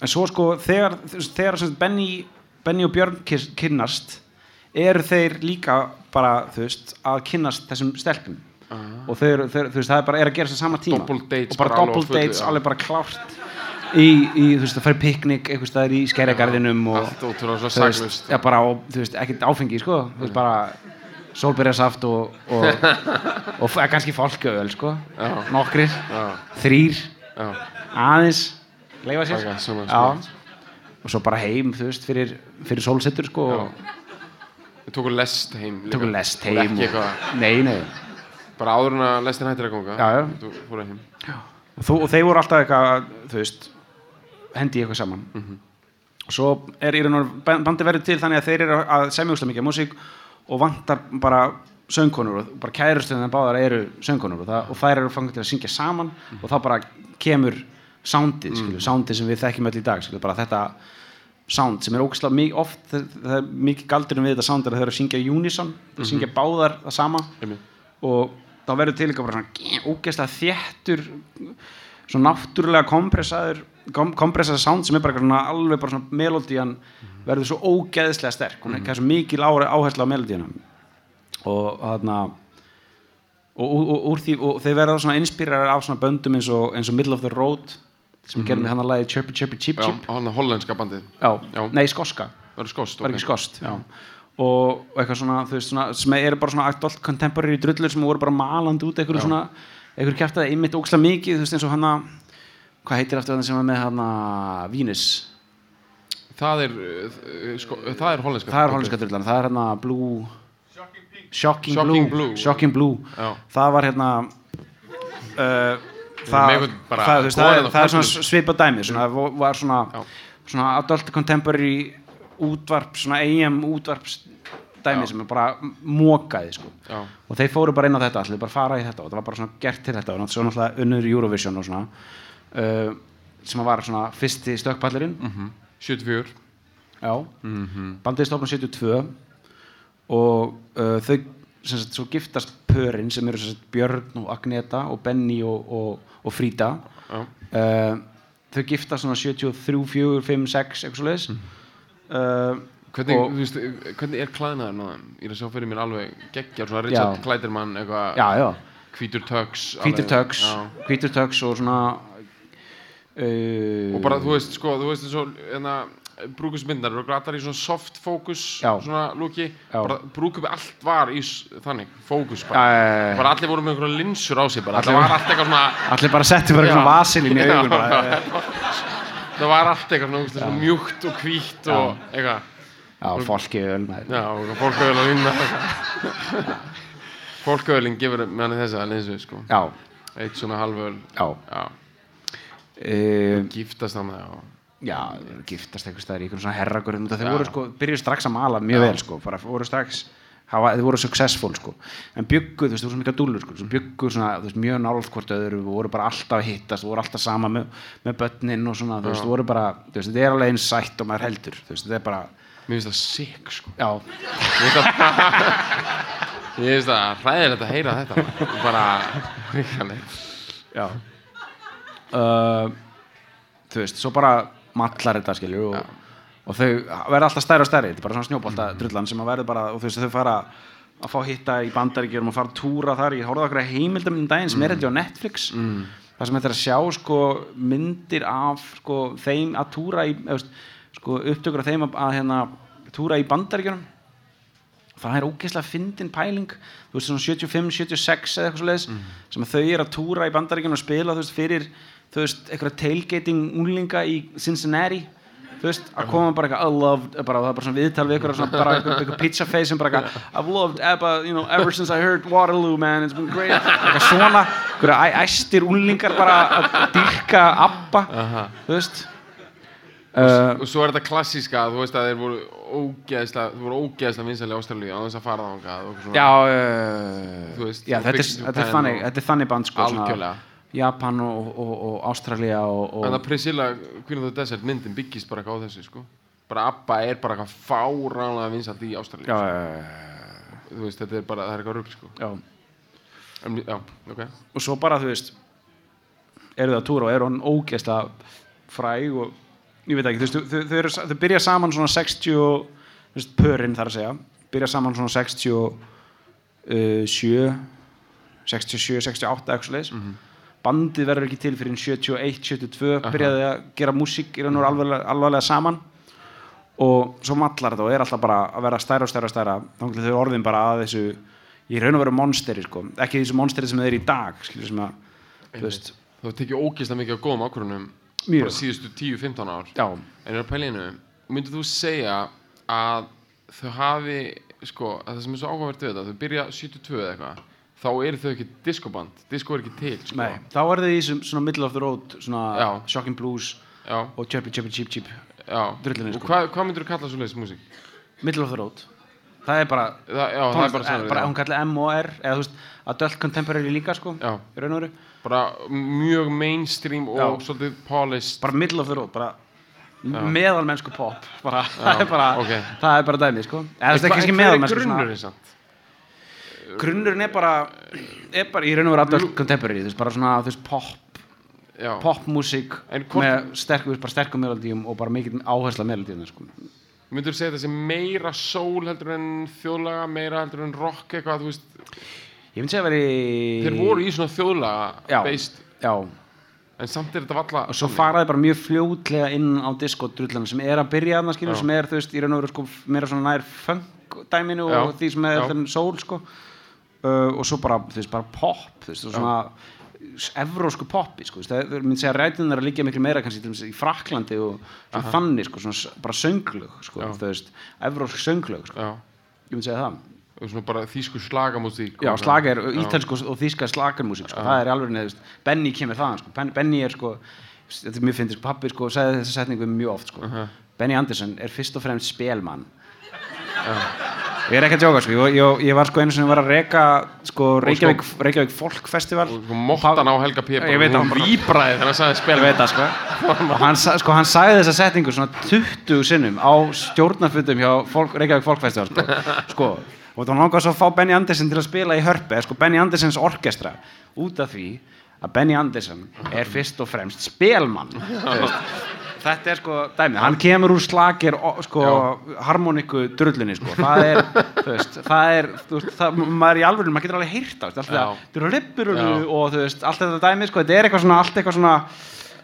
[0.00, 2.24] en svo sko þegar, þegar Benny,
[2.64, 4.20] Benny og Björn kynnast
[4.74, 5.78] eru þeir líka
[6.14, 10.22] bara þú veist að kynnast þessum stelpum og þeir, þeir, þú veist það er bara
[10.22, 11.04] er að gera þess að sama tíma.
[11.04, 13.38] Double dates og bara double dates alveg bara klárt
[13.96, 17.32] í, í þú veist að fara í piknik einhvers staðar í skerjagarðinum og þú
[17.86, 20.56] veist, já, bara, og, þú veist, ekkert áfengi sko, þú veist, bara
[21.38, 22.88] sólbyrjasaft og, og,
[23.62, 25.28] og, kannski fólkööl sko, Já.
[25.54, 26.24] nokkrir já,
[26.64, 27.04] þrýr,
[27.36, 27.46] já,
[27.94, 28.42] aðeins
[29.06, 29.46] leifa sér.
[29.46, 29.58] Já.
[29.62, 30.02] smá.
[31.04, 32.34] og svo bara heim, þú veist, fyrir,
[32.68, 33.46] fyrir sólsettur sko,
[34.84, 37.80] við tókum lest heim tökum lest heim og, eitthvað, nei, nei
[38.58, 40.26] bara áður en að lestin hættir að ganga Já, já.
[40.42, 40.98] þú fór heim
[41.78, 43.70] og, þú, og þeir voru alltaf eitthvað, þú veist
[44.58, 45.58] hendi eitthvað saman Mhm.
[46.28, 46.48] svo
[46.80, 49.66] er í raun og bandi verið til þannig að þeir eru að semja úslega mikið
[49.68, 49.94] músík
[50.48, 51.42] og vantar bara
[51.88, 55.50] söngkonur og bara kærustöðin báðar eru söngkonur og, það, og þær eru fangið til að
[55.52, 56.38] syngja saman Mhm.
[56.42, 56.80] og þá bara
[57.18, 57.54] kemur
[58.04, 60.70] soundið, skilju, soundið sem við þekkjum öll í dag, skilju, bara þetta
[61.48, 64.70] sound sem er ógæslega mikið oft það, það er mikið galdurinn við þetta sound er
[64.72, 67.18] að þau eru að syngja unison, þau syngja báðar það sama
[68.02, 68.30] og
[68.68, 71.04] þá verður til líka bara svona ógeðslega þéttur
[72.08, 73.62] svona náttúrulega kompressaður
[73.96, 76.74] kom, kompressaður sound sem er bara eitthvað svona alveg bara svona melodían
[77.26, 78.98] verður svo ógeðslega sterk hún er mm.
[78.98, 80.48] svo mikil ára, áhersla á melodíana
[81.48, 82.18] og þarna
[83.58, 86.90] og, og, og, því, og þeir verða svona inspírar af svona böndum eins og, eins
[86.90, 87.76] og Middle of the Road
[88.28, 88.46] sem mm.
[88.48, 91.62] gerði með hann að lagi Chirpy Chirpy Chip Chip hann er hollenska bandið já, Já.
[91.72, 93.72] nei skoska það er skost var ekki skost já.
[94.38, 98.20] Og, eitthvað svona, þú veist, svona sem eru bara svona adult contemporary drullur sem voru
[98.22, 99.40] bara malandi út eitthvað svona
[99.98, 101.92] eitthvað kæftaði einmitt ógslag mikið þú veist eins og hana
[102.86, 104.08] hvað heitir aftur þannig sem var með hana
[104.72, 105.02] Venus?
[106.38, 110.26] Það er uh, sko, það er hollenska það er hollenska drullan, það er hérna Blue
[111.34, 112.04] Shocking, Shocking Blue.
[112.08, 112.36] Blue.
[112.40, 112.94] Shocking Blue.
[113.18, 113.32] Já.
[113.52, 115.88] það var hérna uh,
[116.28, 119.08] það, það, það, er, það er svona svipað dæmi svona,
[119.42, 119.80] var- svona,
[120.48, 121.74] svona adult contemporary
[122.44, 124.06] útvarp, svona AM útvarp
[124.84, 125.10] dæmi Já.
[125.10, 125.46] sem er bara
[125.82, 126.70] mókaði sko.
[127.28, 129.26] Og þeir fóru bara inn á þetta allir bara fara í þetta og það var
[129.26, 130.14] bara svona gert til þetta.
[130.14, 131.86] Og náttúrulega unnur Eurovision og svona
[132.54, 132.92] uh,
[133.42, 135.16] sem var svona fyrsti stökkpallurinn.
[135.18, 135.50] Mhm.
[135.78, 136.26] 74
[137.02, 137.12] já,
[138.02, 139.04] bandið stofnum 72
[140.08, 141.16] og uh, þau
[141.62, 146.34] sagt, svo giftast pörin sem eru sagt, Björn og Agneta og Benny og, og, og
[146.34, 146.72] Frida
[147.12, 147.94] uh,
[148.54, 151.28] þau giftast svona 73, 4, 5, 6 eitthvað svo leiðis
[152.10, 152.58] uh,
[152.98, 153.58] Hvernig, og, veist,
[154.00, 155.04] hvernig er klæðnaður náðan?
[155.20, 157.20] Ég er að sjá fyrir mér alveg geggjar svona Richard.
[157.22, 157.76] Kleiderman
[159.84, 160.42] hvítur töks
[160.88, 161.78] hvítur töks og svona
[163.18, 165.76] uh, og bara þú veist sko, þú veist eins og hérna,
[166.38, 168.00] brúkusmyndar eru allar í svona soft
[168.64, 168.72] Já.
[168.82, 169.50] svona lúki.
[169.70, 174.44] Bara brúkupi allt var í þannig fókus bara, bara allir voru með einhverja linsur á
[174.50, 176.72] sig bara, Allir það var allt eitthvað svona allir bara bara Já.
[176.74, 178.94] svona vasilín í augun bara, Já,
[179.38, 182.54] það var allt eitthvað mjúkt og hvítt og eitthvað.
[182.98, 184.08] Já, fólki öl maður.
[184.10, 184.22] já,
[184.58, 185.32] fólkauðal að vinna
[187.44, 189.42] fólkauðalinn gefur manni þessa linsu sko.
[189.48, 189.60] Já,
[190.18, 190.96] eitt svona halvöl.
[191.14, 191.28] Já.
[191.52, 191.62] Já,
[192.82, 194.40] uh, giftast þannig já.
[194.78, 194.98] Já,
[195.48, 197.30] giftast einhvers staðar í einhvern svona herragurinn þau Já.
[197.32, 200.04] voru sko, byrjuðu strax að mala mjög vel sko, bara voru strax
[200.52, 201.74] hafa, þau voru successful sko.
[202.16, 204.60] En byggu, þú veist, þú voru svona mikla dúllur sko sem byggu svona, þú veist,
[204.64, 207.68] mjög nálátt hvort öðru og voru bara alltaf að hittast, voru alltaf sama með,
[208.06, 211.04] með börnin og svona, þú veist, voru bara þú veist, þetta er alveg eins sætt
[211.04, 212.22] og maður heldur þú veist, þetta er bara,
[212.68, 213.74] mér finnst það sick sko.
[213.78, 213.90] Já,
[216.58, 218.14] Mér finnst það hræðilegt að heyra þetta
[218.64, 218.84] bara
[219.54, 220.18] ríkalegt
[220.74, 220.86] já.
[222.08, 222.70] Uh,
[223.68, 224.32] þú veist, svo bara
[224.78, 225.96] mallar þetta skilju og,
[226.48, 226.68] og þau
[227.12, 227.92] verða alltaf stærri og stærri.
[227.92, 230.36] Þetta er bara svona snjóbolta drullan sem að verða bara og þú veist, þau fara
[230.98, 234.30] að fá hitta í bandaríkjum og fara að túra þar, ég horfði okkur heimildum um
[234.30, 235.76] daginn sem er þetta á Netflix mm.
[236.16, 237.18] það sem þetta er að sjá sko
[237.54, 240.50] myndir af sko þeim að túra í veist,
[240.98, 242.40] sko upptökur af þeim að, að hérna
[242.96, 243.84] túra í bandaríkjunum.
[244.98, 246.54] Það er ógeðslega fyndin pæling.
[246.90, 248.86] Þú veist svona 75, 76 eða eitthvað svo leiðis
[249.30, 251.68] sem að þau eru að túra í bandaríkjunum og spila þú veist fyrir
[252.08, 255.04] þú veist eitthvað tailgating unglinga í Cincinnati
[255.58, 258.16] þú veist að koma bara eitthvað I loved bara, það er bara svona viðtal við
[258.18, 261.72] eitthvað svona bara eitthvað, pizza face sem bara eitthvað I've loved Abba you know ever
[261.74, 263.52] since I heard Waterloo man it's been great.
[263.52, 268.04] Eitthvað svona eitthvað æstir unglingar bara að dýrka Abba
[268.66, 269.06] þú veist.
[270.18, 272.38] Uh, Og svo er þetta klassíska þú veist að þeir voru
[272.78, 276.14] ógeðslega þú voru ógeðslega vinsæli á Ástralíu á þess að fara og svona.
[276.16, 279.84] Já uh, Þú veist, já og þetta er, þetta er þannig og- þannig band sko
[279.84, 280.34] algjörlega
[280.76, 283.70] Japan og, og, og Ástralía og, En það Priscilla,
[284.06, 286.04] Queen of the Desert myndin byggist bara eitthvað á þessu sko.
[286.48, 289.58] Bara ABBA er bara eitthvað fáránlega vinsalt í Ástralíu já, já,
[290.68, 292.06] þú veist, þetta er bara, það er eitthvað rugl sko.
[292.20, 292.28] Já.
[293.48, 293.76] en, já,
[294.12, 294.20] ok.
[294.52, 295.32] Og svo bara þú veist
[296.58, 298.32] eru það að túra og eru hann ógeðslega
[298.68, 302.68] fræg og ég veit ekki þú veist, þau, þau, þau, byrja saman svona 60 og,
[303.14, 304.12] þú veist, pörin þar að segja.
[304.52, 305.72] Byrja saman svona 67
[308.48, 309.90] 67, 68 eitthvað leis
[310.64, 315.06] bandið verður ekki til fyrir 71, 72 byrjaði að gera músík í raun og alvarlega,
[315.12, 315.78] alvarlega saman.
[316.84, 319.56] Og svo mallar þetta og er alltaf bara að vera stærra og stærra og stærra.
[319.80, 321.02] Þá þau eru orðin bara að þessu
[321.68, 324.70] í raun og veru monsteri sko, ekki þessu monsteri sem þeir eru í dag skilur
[324.70, 324.94] sem að,
[325.52, 325.72] þú
[326.22, 327.84] hefur tekið ógeðslega mikið á góðum ákvörunum
[328.28, 329.68] bara síðustu 10-15 ár.
[329.76, 330.86] Já, en er að pæla einu
[331.28, 332.16] myndir þú segja
[332.72, 333.10] að
[333.58, 334.18] þau hafi
[334.68, 337.44] sko, að það sem er svo áhugavert við þetta þau byrja 72 eða eitthvað
[337.82, 340.16] þá eru þau ekki diskoband, disko er ekki til sko.
[340.18, 343.52] nei, þá er þið í svona middle of the road svona shocking blues
[343.86, 345.06] já, og chirpy chirpy cheep
[345.46, 345.62] já.
[345.84, 346.26] Drullinni, og sko.
[346.32, 347.58] hvað, hvað myndir þú kalla svo leiðis músík?
[348.22, 348.82] middle of the road
[349.46, 351.26] það er bara Það, já, það er tónlist, bara svona bara já.
[351.30, 352.56] hún kallar M og R eða þú veist,
[352.92, 354.32] adult contemporary líka sko Já.
[354.56, 354.90] í raun og veru,
[355.22, 357.28] bara mjög mainstream og Já.
[357.46, 359.30] svolítið polished bara middle of the road bara
[360.02, 362.52] meðalmennsku pop bara, það er bara, ok.
[362.82, 365.22] það er bara dæmi sko eða þú veist, Hva- ekki hver er meðalmennsku svona- grunnurinn
[365.22, 365.54] samt?
[366.76, 367.52] Grunnurinn er bara
[368.32, 371.08] er bara í raun og veru adult contemporary þú veist, bara svona, þú veist, pop
[371.78, 371.92] Já.
[372.02, 376.46] popmusík með sterkum, bara sterkum melodíum og bara mikið áhersla melodíum sko.
[377.14, 379.28] myndir þú segja sem meira soul heldur en
[379.60, 381.68] þjóðlaga, meira heldur en rock eitthvað, þú veist,
[382.56, 383.04] ég myndi segja að veri
[383.64, 385.92] þeir voru í svona þjóðlaga já, based, já,
[386.82, 390.66] en samt er þetta valla og svo faraði bara mjög fljótlega inn á disco-drullana sem
[390.66, 391.62] er að byrja þarna skilur, Já.
[391.62, 394.82] sem er, þú veist, í raun og veru sko meira svona nær funk-dæminu Já.
[394.82, 395.46] og því sem er Já.
[395.52, 396.20] þenn soul sko
[397.04, 399.36] uh, og svo bara, þú veist, bara pop þú veist, og svona
[400.38, 403.64] evrósku poppi, sko, það myndi segja rættin er að líka miklu meira kannski til dæmis
[403.66, 404.60] í Fraklandi og
[404.92, 407.10] svona þannig, sko, svona bara sönglög, sko, Já.
[407.18, 407.50] þú veist
[407.88, 408.92] evrósk sönglög, sko, já,
[409.50, 409.98] ég myndi segja það
[410.38, 412.62] og svona bara þýsku slagamúsík Já, Já.
[412.84, 414.38] ítalsku og þýska slagermúsík sko.
[414.46, 416.30] það er alveg neðust, Benny kemur þaðan sko.
[416.36, 417.16] Ben- Benny er sko,
[417.68, 420.30] þetta er mjög fyndið sko, pappi sko, sagði þessa setningu mjög oft sko.
[420.78, 422.64] Benny Andersson er fyrst og fremst spelmann
[424.48, 425.12] ég er ekki að djóka sko.
[425.14, 426.82] ég, ég, ég var sko einu sem var að reka
[427.28, 430.56] sko, Reykjavík, Reykjavík Folk Festival og sko mottan á Helga P.
[430.56, 432.88] Ég veit að hann hún víbraði þegar hann sagði spil veit sko
[433.28, 438.46] og hann, sko, hann sagði þessa setningu svona 20 sinnum á stjórnarfundum hjá Folk, Reykjavík
[438.46, 439.06] Folk Festival sko,
[439.54, 439.70] sko.
[440.16, 443.20] og langar svo að fá Benny Andersson til að spila í hörpu sko, Benny Andersons
[443.20, 443.76] orkestra
[444.18, 444.70] út af því
[445.18, 448.56] að Benny Andersson er fyrst og fremst veist.
[449.22, 451.86] Þetta er sko dæmið, hann kemur úr slagir sko,
[452.48, 453.74] harmoniku drullunni sko.
[453.78, 454.20] það er,
[454.58, 457.64] þú veist, það er þú veist, það, maður er í alveg, maður getur alveg heyrt
[457.64, 460.88] á alltaf það, þú eru rippur og þú veist, allt þetta dæmið sko, þetta er
[460.88, 461.74] eitthvað svona, allt eitthvað svona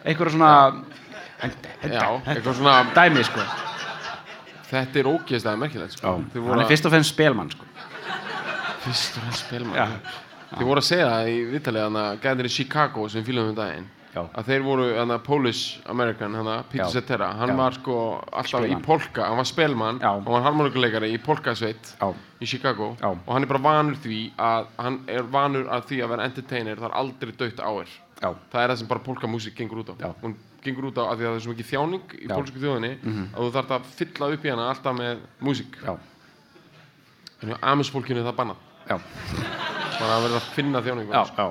[0.05, 0.51] eitthvað svona
[1.89, 3.47] já, eitthvað svona dæmið sko.
[4.65, 6.13] Þetta er ógeðslega merkilegt sko.
[6.35, 7.67] Hann er fyrst og fremst spelmann sko.
[8.85, 9.85] Fyrst og fremst spilmann Já.
[10.55, 14.21] þið voru að segja það í hana gæðir í Chicago sem fílum um daginn Já.
[14.31, 16.91] að þeir voru hana Polish American hana Peter Já.
[16.93, 17.55] Cetera hann Já.
[17.59, 17.95] var sko
[18.31, 18.79] alltaf Spilmann.
[18.81, 20.11] í polka hann var spelmann Já.
[20.13, 21.91] hann var harmonikuleikari í polkasveit
[22.39, 26.13] í Chicago og hann er bara vanur því að hann er vanur að því að
[26.13, 29.91] vera entertainer það er aldrei dött já, það er það sem bara polkamúsík gengur út
[29.91, 32.29] á hún gengur út á að því að það er svo mikið þjáning í Já.
[32.29, 32.35] Mhm.
[32.39, 32.93] pólsku þjóðinni
[33.35, 35.75] að þú þarf að fylla upp í hana alltaf með músík
[37.43, 38.97] en hjá amisfólkinu það já,
[39.99, 41.47] bara að verða að finna þjáningu já, já.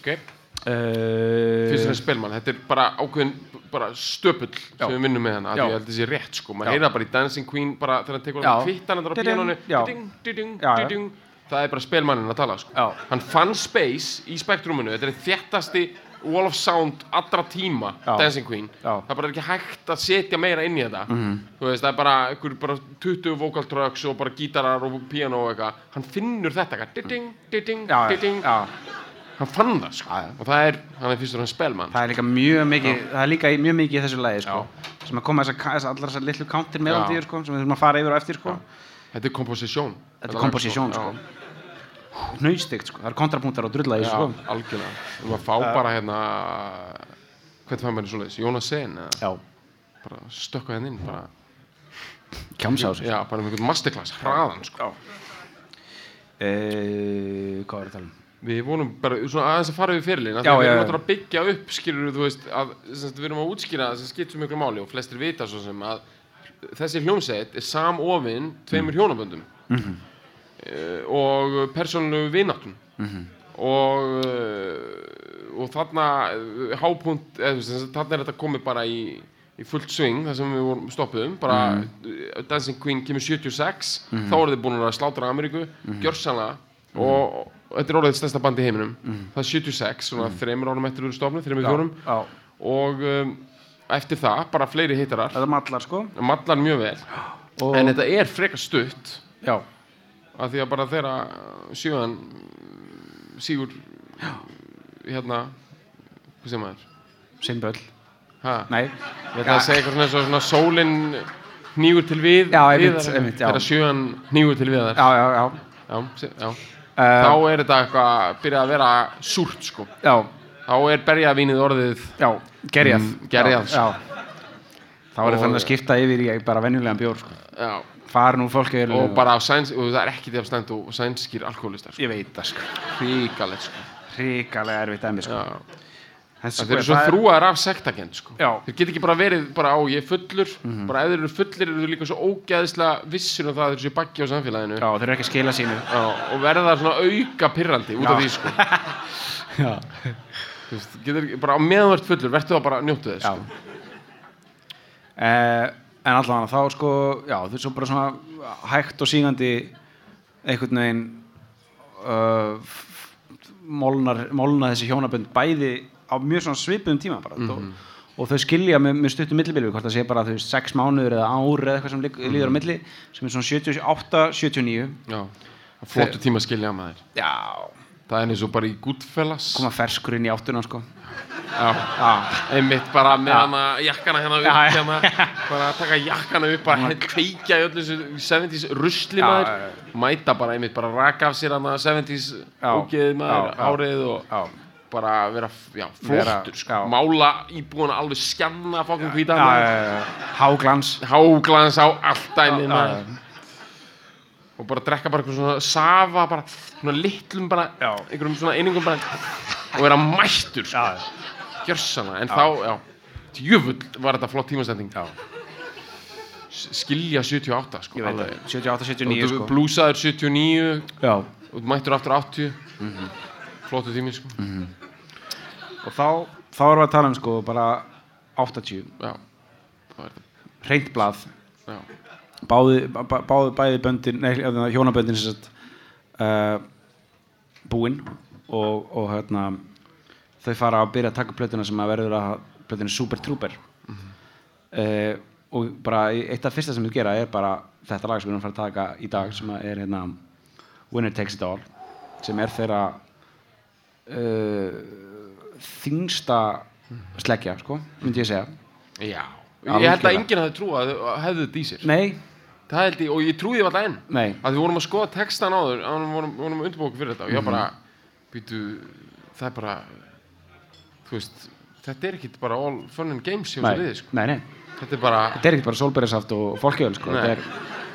[0.00, 0.18] okay.
[0.66, 3.34] Uh, fyrst og spilmann, þetta er bara ákveðin
[3.70, 4.80] bara stöpull Já.
[4.80, 7.76] sem við vinnum með hana þetta sé rétt sko, maður heyra bara í Dancing Queen
[7.78, 9.82] bara þegar hann tekur hann kvittan hann á
[10.80, 11.06] diding.
[11.46, 12.74] það er bara spilmannin að tala sko.
[12.74, 12.86] Já.
[13.12, 15.84] hann fann space í spektruminu þetta er þéttasti
[16.26, 18.16] wall of sound allra tíma, Já.
[18.18, 18.68] Dancing Queen.
[18.82, 21.04] Það er bara ekki hægt að setja meira inn í þetta.
[21.60, 22.14] Þú veist, það er bara,
[22.64, 25.82] bara 20 vocal trucks og bara gítarar og piano og eitthvað.
[25.94, 28.56] Hann finnur þetta diding, já, diding já,
[29.36, 30.08] hann fann það sko.
[30.08, 30.32] Já, já.
[30.40, 33.22] og það er, hann er fyrst og hann spelmann það er líka mjög mikið það
[33.22, 34.60] er líka mjög mikið í þessu lagi sko,
[35.04, 37.82] sem að koma þessar þessa, allar þessar litlu counter melodíur sko, sem við þurfum að
[37.82, 38.56] fara yfir á eftir sko.
[39.12, 39.92] Þetta er komposisjón.
[40.22, 41.10] Þetta er komposisjón sko.
[42.40, 44.28] hnaustikt sko, það er kontrapunktar og Já, þessu sko.
[44.54, 44.92] algjörlega.
[45.20, 46.20] Við maður fá bara hérna
[47.66, 48.38] Hvernig fær maður svo leiðis?
[48.38, 49.30] Jónas Sen já,
[50.04, 51.24] bara stökka henni inn bara,
[52.62, 54.92] kjámsa á sig Já, bara með einhvern masterclass, hraðan sko.
[56.40, 60.04] uh, hvað er það að tala um Við vorum bara svona aðeins að fara við
[60.10, 62.74] fyrirlin Já, Við erum náttúrulega að byggja upp skilur þú veist að
[63.16, 66.02] við erum að útskýra sem skipt svo miklu máli og flestir vita svo sem að
[66.76, 68.98] þessi hljómsveit er samofin tveimur Mm.
[69.00, 69.42] hjónaböndum.
[69.68, 69.96] Mhm.
[70.66, 72.74] uh, og persónulegu vináttum.
[72.98, 73.24] Mhm.
[73.56, 78.98] og, uh, og þarna uh, hápunt eða, þess að þarna er þetta komið bara í,
[79.56, 84.34] í fullt swing þar sem við vorum stoppuðum bara uh, Dancing Queen kemur 76 þá
[84.36, 85.64] eru þið búin að slátra Ameríku
[86.02, 86.56] gjörsanlega
[86.96, 88.94] og, og þetta er orðið stærsta band í heiminum.
[89.34, 91.90] Það er 76, svona þreymur árum eftir við erum stopnum, þreymur fjórum.
[92.06, 92.18] já.
[92.72, 93.32] og um,
[93.96, 96.04] eftir það bara fleiri hittarar þetta mallar sko.
[96.20, 96.96] Mallar mjög vel.
[97.62, 99.12] Og, en þetta er frekar stutt.
[99.46, 99.58] Já,
[100.36, 101.12] af því að bara þeirra
[101.76, 102.16] sjöðan
[103.40, 103.70] sígur
[105.06, 105.46] hérna
[106.42, 106.84] hvað sem maður?
[107.46, 107.78] Simböll
[108.42, 108.54] ha?
[108.72, 110.94] nei, ég ætla að segja eitthvað svona, svona sólin
[111.76, 113.48] hnígur til við Já, einmitt, já.
[113.50, 114.96] þegar sjöðan hnígur til viðar.
[114.96, 115.44] Já, já, já.
[115.86, 116.48] Já, se- já.
[116.96, 120.14] Uh, þá er þetta eitthvað byrjað að vera súrt sko já,
[120.66, 122.30] þá er berjavínið orðið já,
[122.72, 124.22] gerjað Mm, gerjað, já, já.
[125.16, 127.28] þá er Og- þannig að skipta yfir í bara venjulegan bjór sko.
[128.08, 130.88] farin úr fólki yfir og bara sæns, og það er ekki því að stend og
[130.96, 132.02] sænskir alkoholistar sko.
[132.02, 132.60] ég veit það sko
[132.98, 133.84] hríkalegt sko
[134.16, 135.42] erfitt dæmi sko.
[136.46, 138.34] Það þeir eru svo það er- af sektakent sko.
[138.38, 140.52] Þeir get ekki bara verið bara á ég fullur.
[140.86, 143.84] Bara ef þeir eru fullir eru þeir líka svo ógeðslega vissir um það að þeir
[143.86, 144.78] séu baggi á samfélaginu.
[144.80, 145.76] Já, þeir eru ekki að skila sínu.
[145.92, 148.48] Já, og verða svona auka pirrandi út af því sko.
[150.70, 153.62] veist, getur, bara á meðan þú ert fullur verður það bara að njóttu þess sko.
[155.16, 155.66] Eh,
[156.06, 156.90] en allavega þá sko
[157.26, 158.08] já, þú er svo bara svona
[158.70, 159.50] hægt og sígandi
[160.46, 161.04] einhvern veginn
[162.06, 162.58] uh,
[163.66, 165.72] molnar, molna þessi hjónabönd bæði
[166.10, 167.36] á mjög svipuðum tíma bara.
[167.36, 167.62] Og,
[168.16, 171.28] og þau skilja með, með stuttum millibilvi hvort það sé bara þau sex mánuður eða
[171.28, 172.76] ár eða eitthvað sem lík, líður á milli
[173.12, 175.20] sem er svona 78, 79 Já.
[175.86, 177.02] flottu tíma að skilja maður.
[177.18, 177.32] Já,
[178.08, 179.50] það er eins og bara í Goodfellas.
[179.58, 180.82] Koma ferskur inn í áttuna sko.
[181.56, 182.10] Já.
[182.52, 184.72] einmitt bara með hana jakkana hérna upp Já, já.
[184.74, 184.96] hérna,
[185.48, 189.46] bara taka jakkana upp bara kveikja í öllu þessu 70s rusli Já, maður.
[189.48, 189.94] já, já.
[190.02, 192.26] mæta bara einmitt, bara raka af sér hana 70s
[192.60, 192.72] Já.
[192.74, 193.62] ógeðið maður, Já, já.
[193.62, 194.42] hárið og já,
[194.96, 196.72] bara vera já, flottur sko.
[196.72, 196.80] já.
[196.88, 200.02] mála íbúina alveg skjanna fokkum hvíta já, já, já,
[200.40, 200.96] háglans.
[201.04, 203.04] Háglans á allt Já, já.
[204.58, 207.92] og bara drekka bara eitthvað svona safa bara svona litlum bara Já.
[208.10, 208.96] einhverjum svona einingum bara
[209.76, 210.76] og vera mættur sko.
[210.80, 210.96] já,
[211.68, 212.74] gjörsana en þá, já
[213.36, 215.04] djöfull var þetta flott tímastending já,
[216.72, 218.32] skilja 78 sko, ég veit alveg.
[218.32, 218.48] það.
[218.48, 219.46] 78, Og 79 þú sko.
[219.50, 221.14] blúsaður 79 já,
[221.52, 222.52] og mættur aftur 80
[223.68, 224.28] flottu tími sko.
[225.86, 226.08] Og þá,
[226.56, 227.66] þá erum við að tala um sko bara
[228.42, 229.12] 80 já,
[229.94, 230.26] það er þetta
[230.66, 231.22] hreint blað.
[231.66, 231.78] Já,
[232.50, 235.48] báði, bá, báði bæði böndin nei, hérna, hjónaböndin sagt
[236.22, 236.58] uh,
[237.70, 238.00] búinn
[238.46, 239.48] og, og hérna
[240.44, 243.56] þau fara að byrja að taka plötuna sem að verður að plötuna Super Trooper.
[244.76, 245.14] Uh,
[245.56, 248.42] og bara eitt af fyrsta sem við gera er bara þetta lag sem við erum
[248.42, 250.00] að fara að taka í dag sem er hérna
[250.92, 251.62] Winner Takes It All
[252.26, 252.80] sem er þeirra
[254.10, 254.70] uh,
[255.62, 256.38] þingsta
[257.22, 258.46] sleggja sko, myndi ég segja
[259.00, 259.24] já.
[259.66, 259.82] Algjörlega.
[259.82, 262.04] ég held að enginn hafði trúið að þau hefðu þetta í sér nei,
[262.70, 265.10] það held ég, og ég trúið því alltaf enn nei að við vorum að skoða
[265.16, 267.64] textan áður að við vorum, vorum undirbóku fyrir þetta og ég bara
[268.34, 268.62] býtu,
[269.38, 269.76] það er bara
[271.06, 271.48] þú veist
[271.86, 274.18] þetta er ekki bara all fun and games hjá þessu liði sko.
[274.18, 274.38] nei, nei.
[274.80, 277.14] þetta er bara þetta er ekki bara sólberjasaft og fólkjöl sko.
[277.14, 277.22] Nei.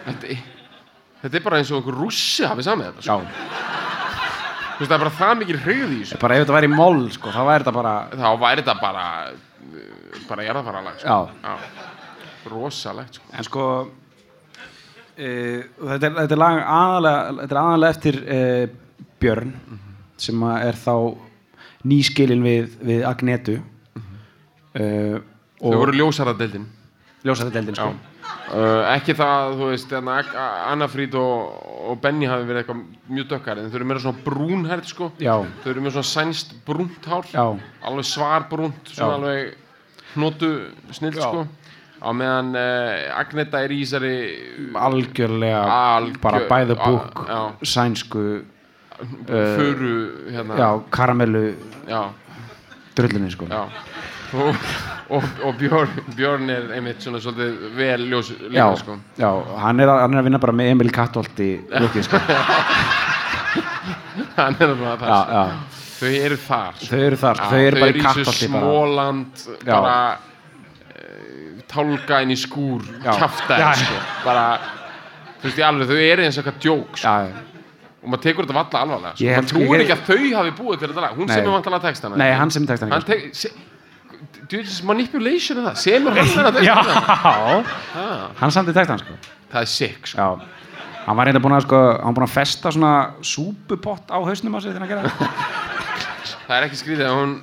[0.08, 0.43] þetta er,
[1.24, 3.17] þetta er, bara eins og einhver rússi hafið samið þetta sko.
[3.21, 3.80] já,
[4.81, 7.33] veist, það er bara það mikið hrigð í þessu bara ef þetta væri moll sko,
[7.33, 11.17] þá væri þetta bara þá væri þetta bara uh, bara jarðafaralag sko.
[11.45, 11.55] já,
[12.51, 13.31] rosalegt sko.
[13.31, 13.65] en sko
[15.15, 15.31] e,
[15.79, 18.41] þetta, er, þetta er lag aðalega þetta er aðalega eftir e,
[19.21, 19.51] Björn
[20.21, 20.95] sem að er þá
[21.91, 23.57] nýskilin við, við Agnetu
[24.73, 24.85] e,
[25.61, 26.69] þau voru ljósaradeldin
[27.25, 27.91] ljósættadeldin sko.
[28.51, 30.17] Uh, ekki það, þú veist hérna,
[30.71, 31.55] Anna Fríd og,
[31.91, 32.83] og Benny hafi verið eitthvað
[33.17, 35.11] mjög dökkar en þau eru meira svona brúnhærd sko.
[35.21, 37.45] já, þau eru með svona sænst brúnt hár já,
[37.87, 39.17] alveg svar brúnt svona Já.
[39.19, 39.57] alveg
[40.15, 40.51] hnotu
[40.91, 41.45] snill sko
[42.01, 44.15] á meðan uh, Agneta er í þessari
[44.73, 47.41] algjörlega Algjör- bara book já.
[47.61, 48.23] sænsku
[49.27, 49.93] föru
[50.31, 51.55] hérna, já, karamellu
[51.87, 52.01] já,
[52.95, 53.45] drullunni sko.
[53.49, 53.63] já.
[54.31, 54.55] Og,
[55.11, 59.27] og, og Björn, Björn er einmitt svona svolítið vel ljós já, sko já,
[59.59, 62.15] hann er, að, hann er að vinna bara með Emil Kattholt í lukkið sko.
[64.38, 65.41] hann er svona já, það já.
[65.99, 66.88] þau eru þar sko.
[66.93, 68.23] þau eru þar, Já, þau eru bara í bara.
[68.39, 69.34] smóland
[69.67, 73.99] bara uh, tálka inn í skúr Já, sko.
[74.23, 74.45] bara
[75.41, 77.09] þú veist ég alveg, þau eru eins og eitthvað djók sko.
[77.09, 77.36] já, já.
[78.01, 79.27] og maður tekur þetta valla alvarlega sko.
[79.27, 81.36] Maður sko, trúir ekki að þau hafi búið til þetta lag hún Nei.
[81.36, 82.88] semur vantalega textana Nei, hann sem tekst
[84.52, 87.64] hann hann djúðis manipulation er það semur hann þennan Já, textana
[87.95, 89.14] Ah, hann samti tekst hann sko.
[89.52, 90.18] það er sick sko.
[90.18, 90.28] Já,
[91.06, 92.93] hann var reynda búin að sko, hann búin að festa svona
[93.26, 95.14] súpupott á hausnum á sig þegar hann gerði
[96.47, 96.56] það.
[96.58, 97.36] er ekki skrítið að hún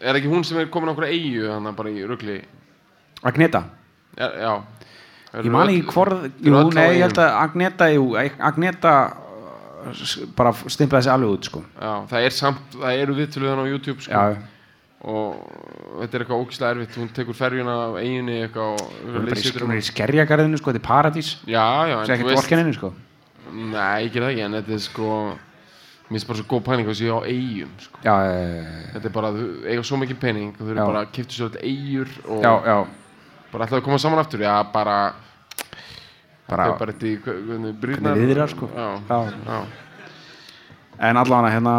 [0.00, 2.36] er ekki hún sem er komin á okkur eigu þannig bara í rugli
[3.26, 3.64] Agneta
[4.18, 4.52] já, já.
[5.42, 10.04] Ég man ekki hvorð, jú, nei, ég held að Agneta, jú, Agneta uh,
[10.38, 14.00] bara stimplaði sig alveg út, sko já, það er samt, það eru viðtöluðan á YouTube
[14.06, 14.12] sko.
[14.14, 14.38] Já,
[15.04, 15.36] og
[16.00, 16.96] þetta er eitthvað ógislega erfitt.
[16.98, 20.88] Hún tekur ferjuna af eiginni eitthvað hún er bara í, er skerjagarðinu, sko, þetta er
[20.88, 21.34] paradís.
[21.46, 22.92] Já, já, er ekkert orkeninu, sko.
[23.48, 25.12] Nei, ekki það ekki, en þetta er sko
[26.08, 28.02] mér finnst bara svo góð pæling að sé á eigum sko.
[28.04, 28.36] Já, já,
[28.94, 31.64] þetta er bara, þau eiga svo mikið pening þau eru bara að kipta sér þetta
[31.68, 32.76] eigur og já, já.
[33.52, 34.44] bara ætlaðu að koma saman aftur.
[34.44, 34.98] Já, bara
[36.48, 37.18] Bara, þetta í
[38.24, 38.70] viðrar, sko.
[38.72, 39.18] Já, Já.
[39.44, 39.58] já,
[40.98, 41.74] En allavega hérna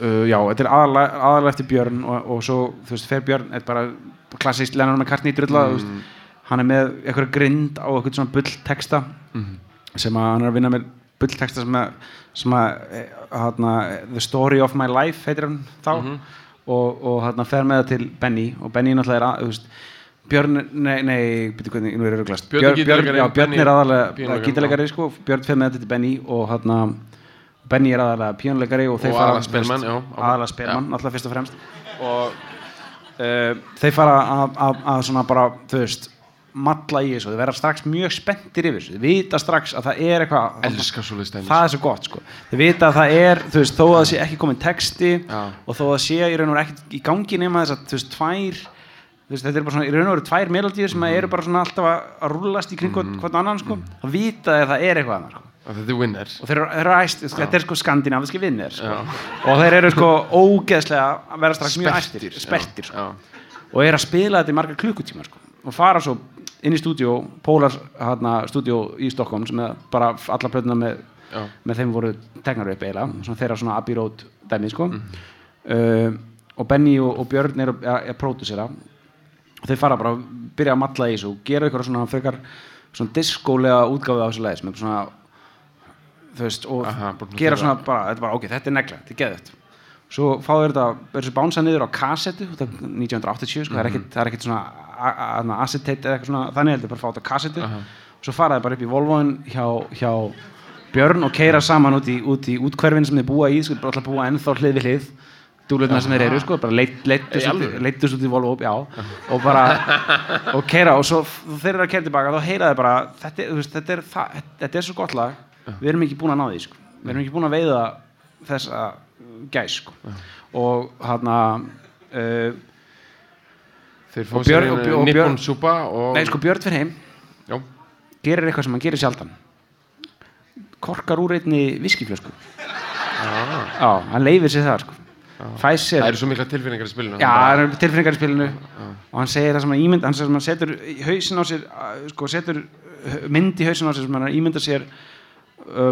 [0.00, 3.50] uh, Já, þetta er aðalega, aðalega eftir Björn og, og svo, þú veist, fer Björn
[3.52, 6.00] Þetta er bara klassíst Lennon McCartney drulla mm.
[6.50, 9.04] Hann er með eitthvað grind á eitthvað svona bullteksta
[9.98, 10.88] sem að hann er að vinna með
[11.20, 12.10] bullteksta sem að,
[12.42, 13.72] sem að eh, hérna,
[14.10, 15.92] The Story of My Life heitir hann þá.
[16.70, 19.70] Og, og hérna fer með það til Benny og Benny náttúrulega er að, þú veist
[20.30, 21.22] Björn, nei, nei,
[21.58, 25.08] byrju hvernig, nú er ég rauglast Björn er gítarleikari, já, Björn er aðalega gítarleikari, sko,
[25.26, 26.76] Björn fer með þetta til Benny og hérna
[27.70, 29.84] Benny er aðalega píónleikari og Og fara aðallega spilmann,
[30.16, 31.60] aðalega spilmann, alltaf fyrst og fremst.
[32.00, 32.40] Og
[33.20, 34.16] uh, þeir fara
[34.48, 36.10] að, svona bara, þú veist
[36.50, 40.00] matla í þessu, þeir verða strax mjög spenntir yfir þessu, þeir vita strax að það
[40.06, 40.64] er eitthvað
[41.46, 42.22] það er svo gott sko.
[42.50, 45.40] Þeir vita að það er, þú veist, þó að það sé ekki komin texti Já.
[45.62, 47.84] og þó að það sé í raun og veru ekkert í gangi nema þess að,
[47.86, 50.94] þú veist, tvær þú veist, þetta er bara svona, í raun og veru tvær melodíur
[50.94, 53.22] sem eru bara svona alltaf að, rúllast í kring mm.
[53.22, 56.32] hvort annan, sko, þá vita þeir að það er eitthvað annar, sko þetta er winner.
[56.40, 58.96] Og þeir eru, þeir eru æst, þetta er sko skandinaviski vinnir sko.
[59.50, 63.06] og þeir eru sko ógeðslega að vera strax mjög æstir spertir sko.
[63.72, 65.42] og eru að spila þetta í marga klukkutíma sko.
[65.64, 66.16] og fara svo
[66.62, 70.98] inn í stúdíó Pólar hana, stúdíó í Stokkólm sem er bara alla plötuna með,
[71.64, 72.14] með þeim voru
[72.44, 73.36] tegnar upp eiginlega.
[73.38, 74.90] Þeirra svona Abbey Road dæmi sko.
[74.90, 76.10] uh,
[76.56, 78.66] og Benny og, og Björn eru að, pródusera
[79.60, 82.06] og þeir fara bara að byrja að matla í þessu og gera ykkur svona
[82.92, 85.00] svona diskólega útgáfi af þessu leið sem er svona
[86.36, 89.14] þú veist, og Aha, gera svona bara, þetta er bara, ok, þetta er negla, þetta
[89.16, 89.50] er geðvægt
[90.10, 94.22] svo fáður þetta, þessu bánsa niður á þetta er 1980 sko, það er ekkert, það
[94.24, 97.62] er ekkert svona acetate eða eitthvað svona, þannig heldur bara að fá þetta á kassettu
[98.20, 99.66] og svo fara þið bara upp í Volvoin hjá,
[100.00, 100.10] hjá
[100.90, 103.92] Björn og keira saman út í, út í útkverfin sem þið búa í, sko, bara
[103.94, 105.04] alltaf búa ennþá hlið við hlið.
[105.70, 108.72] Dúlurna sem þeir eru, sko, bara leitt, leittust, út, í Volvo, já.
[109.30, 109.62] Og bara,
[110.58, 111.20] og keira og svo
[111.62, 114.02] þeir eru að keira tilbaka, þá heyra þið bara þetta, er- þú veist, þetta, er,
[114.64, 115.38] þetta er svo gott lag
[115.80, 116.76] við erum ekki búin að ná því, sko.
[117.02, 117.80] Við erum ekki búin að veiða
[118.48, 118.80] þessa
[119.52, 119.92] gæs, sko.
[120.60, 122.52] Og hann uh,
[124.14, 126.94] þeir fá Og Björn- sér nippon Björn- súpa og nei, sko, Björn fyrir heim
[127.48, 127.60] já,
[128.26, 129.30] gerir eitthvað sem hann gerir sjaldan.
[130.80, 134.96] Korkar úr einni viskiflösku já, hann leifir sér það, sko.
[135.60, 137.20] Fæs sér það eru svo mikla tilfinningar í spilinu.
[137.20, 138.48] Já, það eru tilfinningar í spilinu.
[139.10, 140.74] Og hann segir það sem hann ímynd hann, setur
[141.48, 145.06] sér uh, sko, setur uh, mynd í hausin á sér sem hann ímynda sér uh,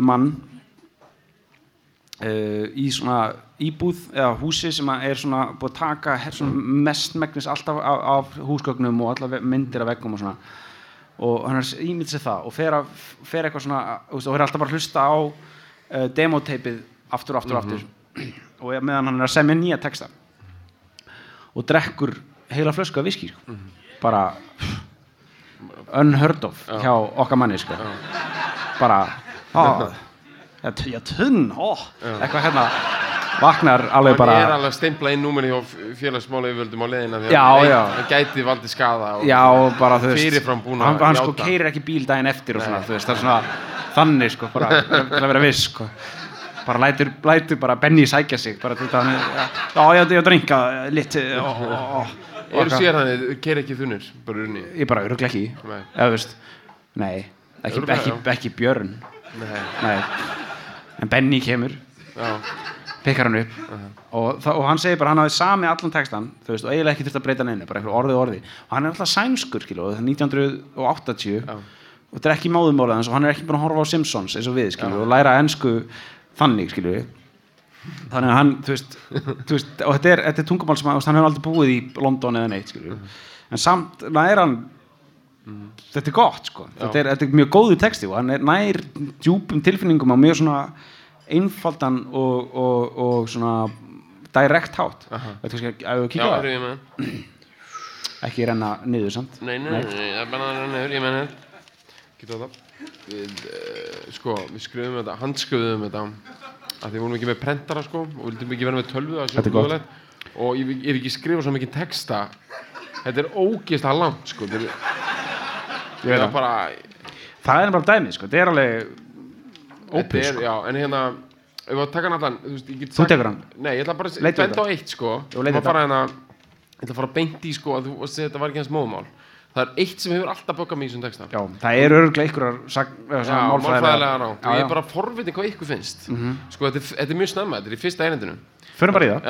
[0.03, 0.31] mann
[2.75, 8.01] í svona íbúð eða húsi sem er svona búið að taka svona mestmegnis alltaf af,
[8.15, 10.35] af húsgögnum og ve- myndir af veggum og svona.
[11.19, 12.91] Og hann er ímynd sér það og fer, að,
[13.27, 17.83] fer eitthvað svona og er alltaf bara að hlusta á uh, demoteipið aftur, aftur, aftur.
[18.61, 20.09] Og er- meðan hann er að semja nýja texta.
[21.55, 22.17] Og drekkur
[22.51, 23.57] heila flösku af viski sko.
[24.03, 24.35] bara
[25.99, 27.75] unheard of hjá okkar manni sko.
[28.81, 29.01] bara
[29.53, 32.69] já, tunn eitthvað hérna
[33.39, 35.59] vaknar alveg hann bara er alveg að steimpla inn númeri hjá
[35.99, 39.43] félagsmála yfirvöldum á leiðina því að hann hann gæti valdið skada og já,
[39.79, 41.49] bara fyrirfram búin hann, að hann sko játa.
[41.49, 43.37] keirir ekki bíl daginn eftir svona, veist, er svona
[43.97, 45.89] þannig sko, bara til að vera viss sko.
[46.67, 50.63] bara lætur, lætur bara Benny sækja sig bara til það já, ég drinka
[50.95, 52.17] lit og, og, og,
[52.51, 55.47] eru sér þannig, keir ekki þunir bara unni ég bara öruglega ekki.
[55.69, 55.83] Nei.
[55.95, 56.25] eða
[56.99, 57.17] nei
[57.63, 58.99] ekki, ekki, ekki Björn
[59.37, 59.61] Nei.
[59.83, 59.99] nei.
[61.03, 61.75] en Benny kemur
[62.17, 62.29] já,
[63.05, 63.57] pikkar hann upp
[64.11, 67.07] og, það, og hann segir bara hann hafði sami allan textan veist, og eiginlega ekki
[67.09, 69.95] þurft að breyta neinu bara einhver orðið orði og hann er alltaf sænskur skilu, og
[69.95, 73.67] það er 1980 og þetta er ekki móðumálið hans og hann er ekki búin að
[73.67, 75.75] horfa á Simpsons eins og við skilu, og læra ennsku
[76.41, 76.97] þannig skilu
[78.13, 81.05] þannig að hann, þú veist, þú veist og þetta er, þetta er tungumál sem hann,
[81.05, 84.59] hann hefur aldrei búið í London eða neitt skilu en samt nær hann
[85.93, 86.69] þetta er gott sko.
[86.79, 88.81] Þetta er, þetta er mjög góðu texti og hann er nær
[89.25, 90.61] djúpum tilfinningum á mjög svona
[91.29, 93.55] einfaldan og, og, og svona
[94.35, 95.09] direkt hátt.
[95.43, 96.49] Veitu kannski að við kíkja á það.
[96.53, 97.19] ég með.
[98.29, 99.39] Ekki renna niður samt.
[99.47, 101.21] Nei, nei, nei, nei, það er bara að renna yfir, ég menn
[102.19, 102.57] Geta það.
[103.09, 106.03] Við, uh, sko, við skrifum þetta, handskrifuðum þetta
[106.79, 109.51] að því við vorum ekki með prentara sko og vildum ekki vera með tölvu Þetta
[109.51, 109.95] er gott.
[110.39, 112.21] og ég, ég hef ekki skrifað svo mikið texta.
[113.05, 114.98] Þetta er ógeðslega langt sko þetta er,
[116.03, 116.25] það.
[116.29, 116.53] er bara
[117.49, 118.73] það er bara dæmi sko, þetta er alveg
[120.15, 120.41] er, sko.
[120.45, 121.03] já, en hérna
[121.69, 123.39] ef við taka hann allan þú, veist, get Þú sagt- tekur hann?
[123.59, 125.15] nei, ég ætla bara að benda á eitt sko.
[125.33, 128.49] Jú, hérna ég ætla að fara beint í sko að þú að segja þetta var
[128.53, 129.07] ekki hans móðumál
[129.59, 131.25] það er eitt sem hefur alltaf böggað mig í þessum texta.
[131.33, 131.91] Já, það er
[133.25, 136.05] svona málfræðilega rátt Já, og ég er bara forvitin hvað ykkur finnst.
[136.53, 138.37] Sko þetta, er- þetta er mjög snemma, þetta er í fyrsta einendinu
[138.79, 139.25] förum bara í það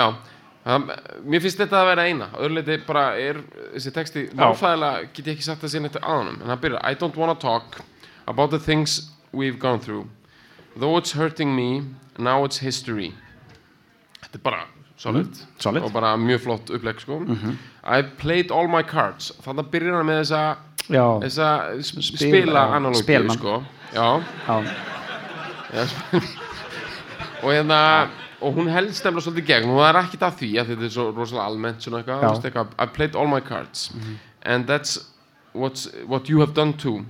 [0.68, 0.90] það,
[1.32, 2.26] mér finnst þetta að vera eina.
[2.38, 3.40] Öðruleiti bara er
[3.74, 6.94] þessi texti málfræðilega get ég ekki sagt að sé neitt aðanum en það byrjar I
[7.00, 7.80] don't wanna talk
[8.28, 8.98] about the things
[9.32, 10.06] we've gone through.
[10.76, 11.82] Though it's hurting me
[12.18, 13.12] now it's history.
[14.22, 14.60] Þetta er bara
[14.98, 15.28] solid,
[15.62, 15.82] solid.
[15.86, 17.20] og bara mjög flott upplegg sko.
[17.84, 19.32] I played all my cards.
[19.44, 20.42] Þannig að byrja hann með þessa
[20.88, 21.48] þessa
[21.84, 23.62] sp- Spil- spila analógi sko.
[23.94, 24.08] Já.
[24.48, 24.58] Já,
[25.68, 25.84] Já,
[27.42, 27.80] og hérna
[28.41, 29.70] og hún helst nefnilega svolítið gegn.
[29.74, 33.16] Það er ekkit að því að þetta er svo rosalega almennt svona eitthvað, I played
[33.18, 33.89] all my cards.
[34.43, 34.99] And that's
[35.53, 37.05] what you have done too.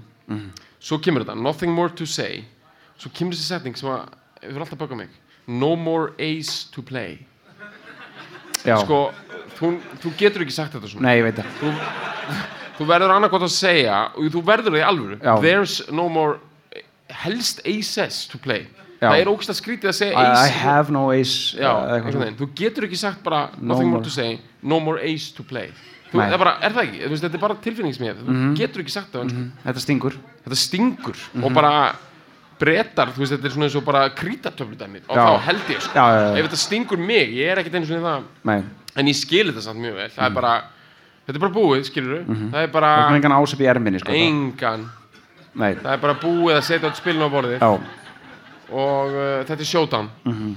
[0.81, 2.45] Svo kemur þetta, nothing more to say.
[2.99, 4.09] Svo kemur þessi setning sem að
[4.43, 5.17] hefur alltaf bökað mig.
[5.47, 7.25] No more ace to play.
[8.67, 8.75] Já.
[8.83, 9.13] sko,
[9.59, 11.07] þú, þú getur ekki sagt þetta svona.
[11.07, 11.53] Nei, ég veit það.
[11.61, 12.41] Þú,
[12.81, 15.19] þú verður annarkot að segja og þú verður það í alvöru.
[15.23, 15.35] Já.
[15.45, 16.41] there's no more
[17.09, 18.67] helst aces to play
[19.01, 19.09] Já.
[19.13, 20.55] það er ógst að skrítið að segja I, I ace.
[20.59, 21.71] have no ace já,
[22.03, 22.35] veginn.
[22.41, 25.71] þú getur ekki sagt bara No nothing more to say no more ace to play.
[26.11, 28.81] Þú, það er, bara, er það ekki, þú veist, þetta er bara tilfinningsmið þú getur
[28.83, 30.15] ekki sagt það mm þetta stingur.
[30.45, 31.17] Þetta stingur.
[31.35, 31.45] Mhm.
[31.45, 31.73] og bara
[32.59, 35.95] brettar, þú veist, þetta er svona eins og bara krítatöfludæmi og þá held ég sko.
[35.95, 36.39] Já, já.
[36.41, 38.25] ef þetta stingur mig, ég er ekkert einu svona það.
[38.51, 38.59] Nei,
[38.99, 40.09] en ég skil þetta samt mjög vel.
[40.17, 40.55] Það er bara,
[41.29, 43.05] þetta er bara búið, skilur það er bara Mhm.
[43.05, 44.27] það er engan ásöp í erminni sko, það.
[44.27, 44.91] engan.
[45.55, 47.59] Nei, það er bara búið að setja átt spilin á borðið.
[47.61, 47.81] Já,
[48.71, 50.57] og uh, þetta er showdown Mhm.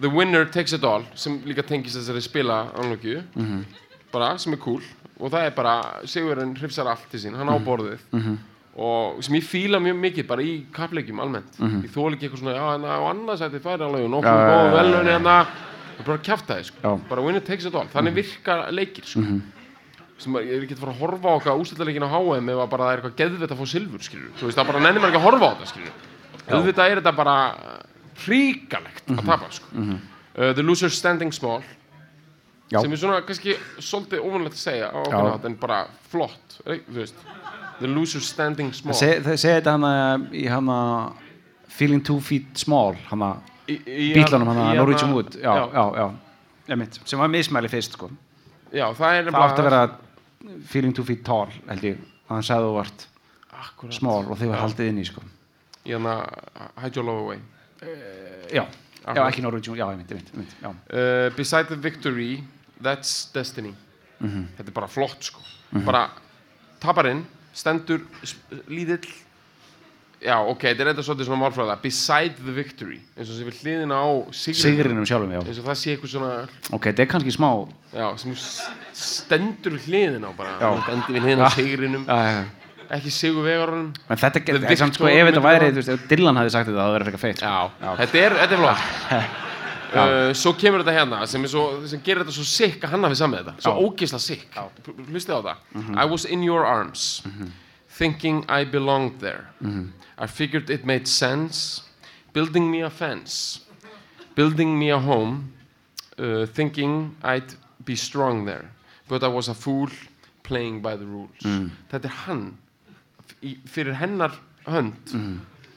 [0.00, 3.64] the winner takes it all sem líka tengist þessari spila anlökju Mhm.
[4.12, 4.80] bara, sem er cool
[5.20, 7.64] og það er bara, Sigurinn hrifsar allt til sín hann á Mhm.
[7.64, 7.98] borðið
[8.76, 12.54] og sem ég fíla mjög mikið bara í kappleikjum almennt ég þól ekki eitthvað svona,
[12.54, 14.50] já, en á annarsætti færi alveg og nokkuð Mhm.
[14.50, 15.46] Góð já, velun hérna
[15.94, 16.76] það er bara að kjafta þið, sko.
[16.98, 17.08] Mhm.
[17.08, 19.20] bara winner takes it all, þannig virkar leikir sko
[20.18, 22.82] sem er ekki að fara að horfa á okkar ústildarleikin á HM ef að bara
[22.84, 24.30] það er eitthvað geðvett að fá silfur skilur.
[24.38, 25.92] þú veist það bara nennir maður ekki að horfa á þetta skilur.
[26.48, 27.36] Auðvitað er þetta bara
[28.24, 29.18] hríkalegt Mhm.
[29.18, 29.66] að tapa sko.
[29.74, 31.62] uh, The Loser Standing Small
[32.72, 32.80] Já.
[32.80, 35.02] sem er svona kannski svolítið óvanlegt að segja á Já.
[35.06, 37.14] okkur nátt en bara flott veist
[37.80, 41.12] The Loser Standing Small Se- þeir segja þetta hana í hana
[41.68, 43.36] feeling two feet small hana
[43.68, 46.14] Í- í- bílunum hana Norwegian Wood já, já, já,
[46.68, 48.10] Einmitt, sem var mismæli fyrst sko.
[48.72, 49.90] já, það það átti að vera
[50.66, 51.96] feeling two feet tall held ég,
[52.28, 53.06] að hann sagði þú vart
[53.90, 55.20] small og þið var haldið inn í sko.
[55.84, 56.16] Í hana
[56.80, 57.40] Hide Your Love Away.
[58.54, 58.64] Já,
[59.04, 60.70] já, ekki Norwegian Wood já, einmitt, einmitt, einmitt, já.
[60.70, 62.42] uh, Beside the Victory
[62.82, 63.74] That's Destiny.
[64.24, 65.42] Þetta er bara flott sko.
[65.84, 66.06] Bara
[66.80, 67.24] taparinn
[67.54, 68.02] stendur
[68.72, 69.04] lítill.
[70.24, 73.58] Já ok, þetta er eitthvað svolítið svona málfræða Beside the Victory eins og sem við
[73.60, 75.04] hliðina á sigrinum.
[75.04, 75.42] Sjálfum, já.
[75.44, 76.30] Eins og það sé eitthvað svona
[76.72, 77.50] ok, þetta er kannski smá
[77.92, 78.36] já, sem
[78.96, 80.54] stendur hliðina á bara.
[80.62, 80.70] Já.
[80.86, 82.06] stendur við hliðina á sigrinum.
[82.08, 82.63] Já, já, já.
[82.96, 86.36] Ekki sigur vegarunum en þetta getur, samt sko, ef þetta væri þú veist, ef Dylan
[86.40, 87.46] hafði sagt þetta, það verður eitthvað feitt sko.
[87.46, 87.96] Já, Já.
[88.02, 89.42] þetta er, þetta er flott.
[89.94, 93.06] Uh, Svo kemur þetta hérna sem, er svo, sem gerir þetta svo sick að hann
[93.06, 93.52] hafi samið þetta.
[93.62, 94.56] Svo ógeðslega sick.
[95.10, 95.92] Hlustið á það.
[95.94, 97.22] I was in your arms
[97.94, 99.46] Thinking I belonged there.
[100.18, 101.82] I figured it made sense.
[102.32, 103.60] Building me a fence.
[104.34, 105.52] Building me a home
[106.18, 107.54] uh, Thinking I'd
[107.84, 108.66] be strong there.
[109.06, 109.88] But I was a fool
[110.42, 111.38] Playing by the rules.
[111.88, 112.58] Þetta er hann
[113.68, 114.32] Fyrir hennar
[114.64, 115.12] hönd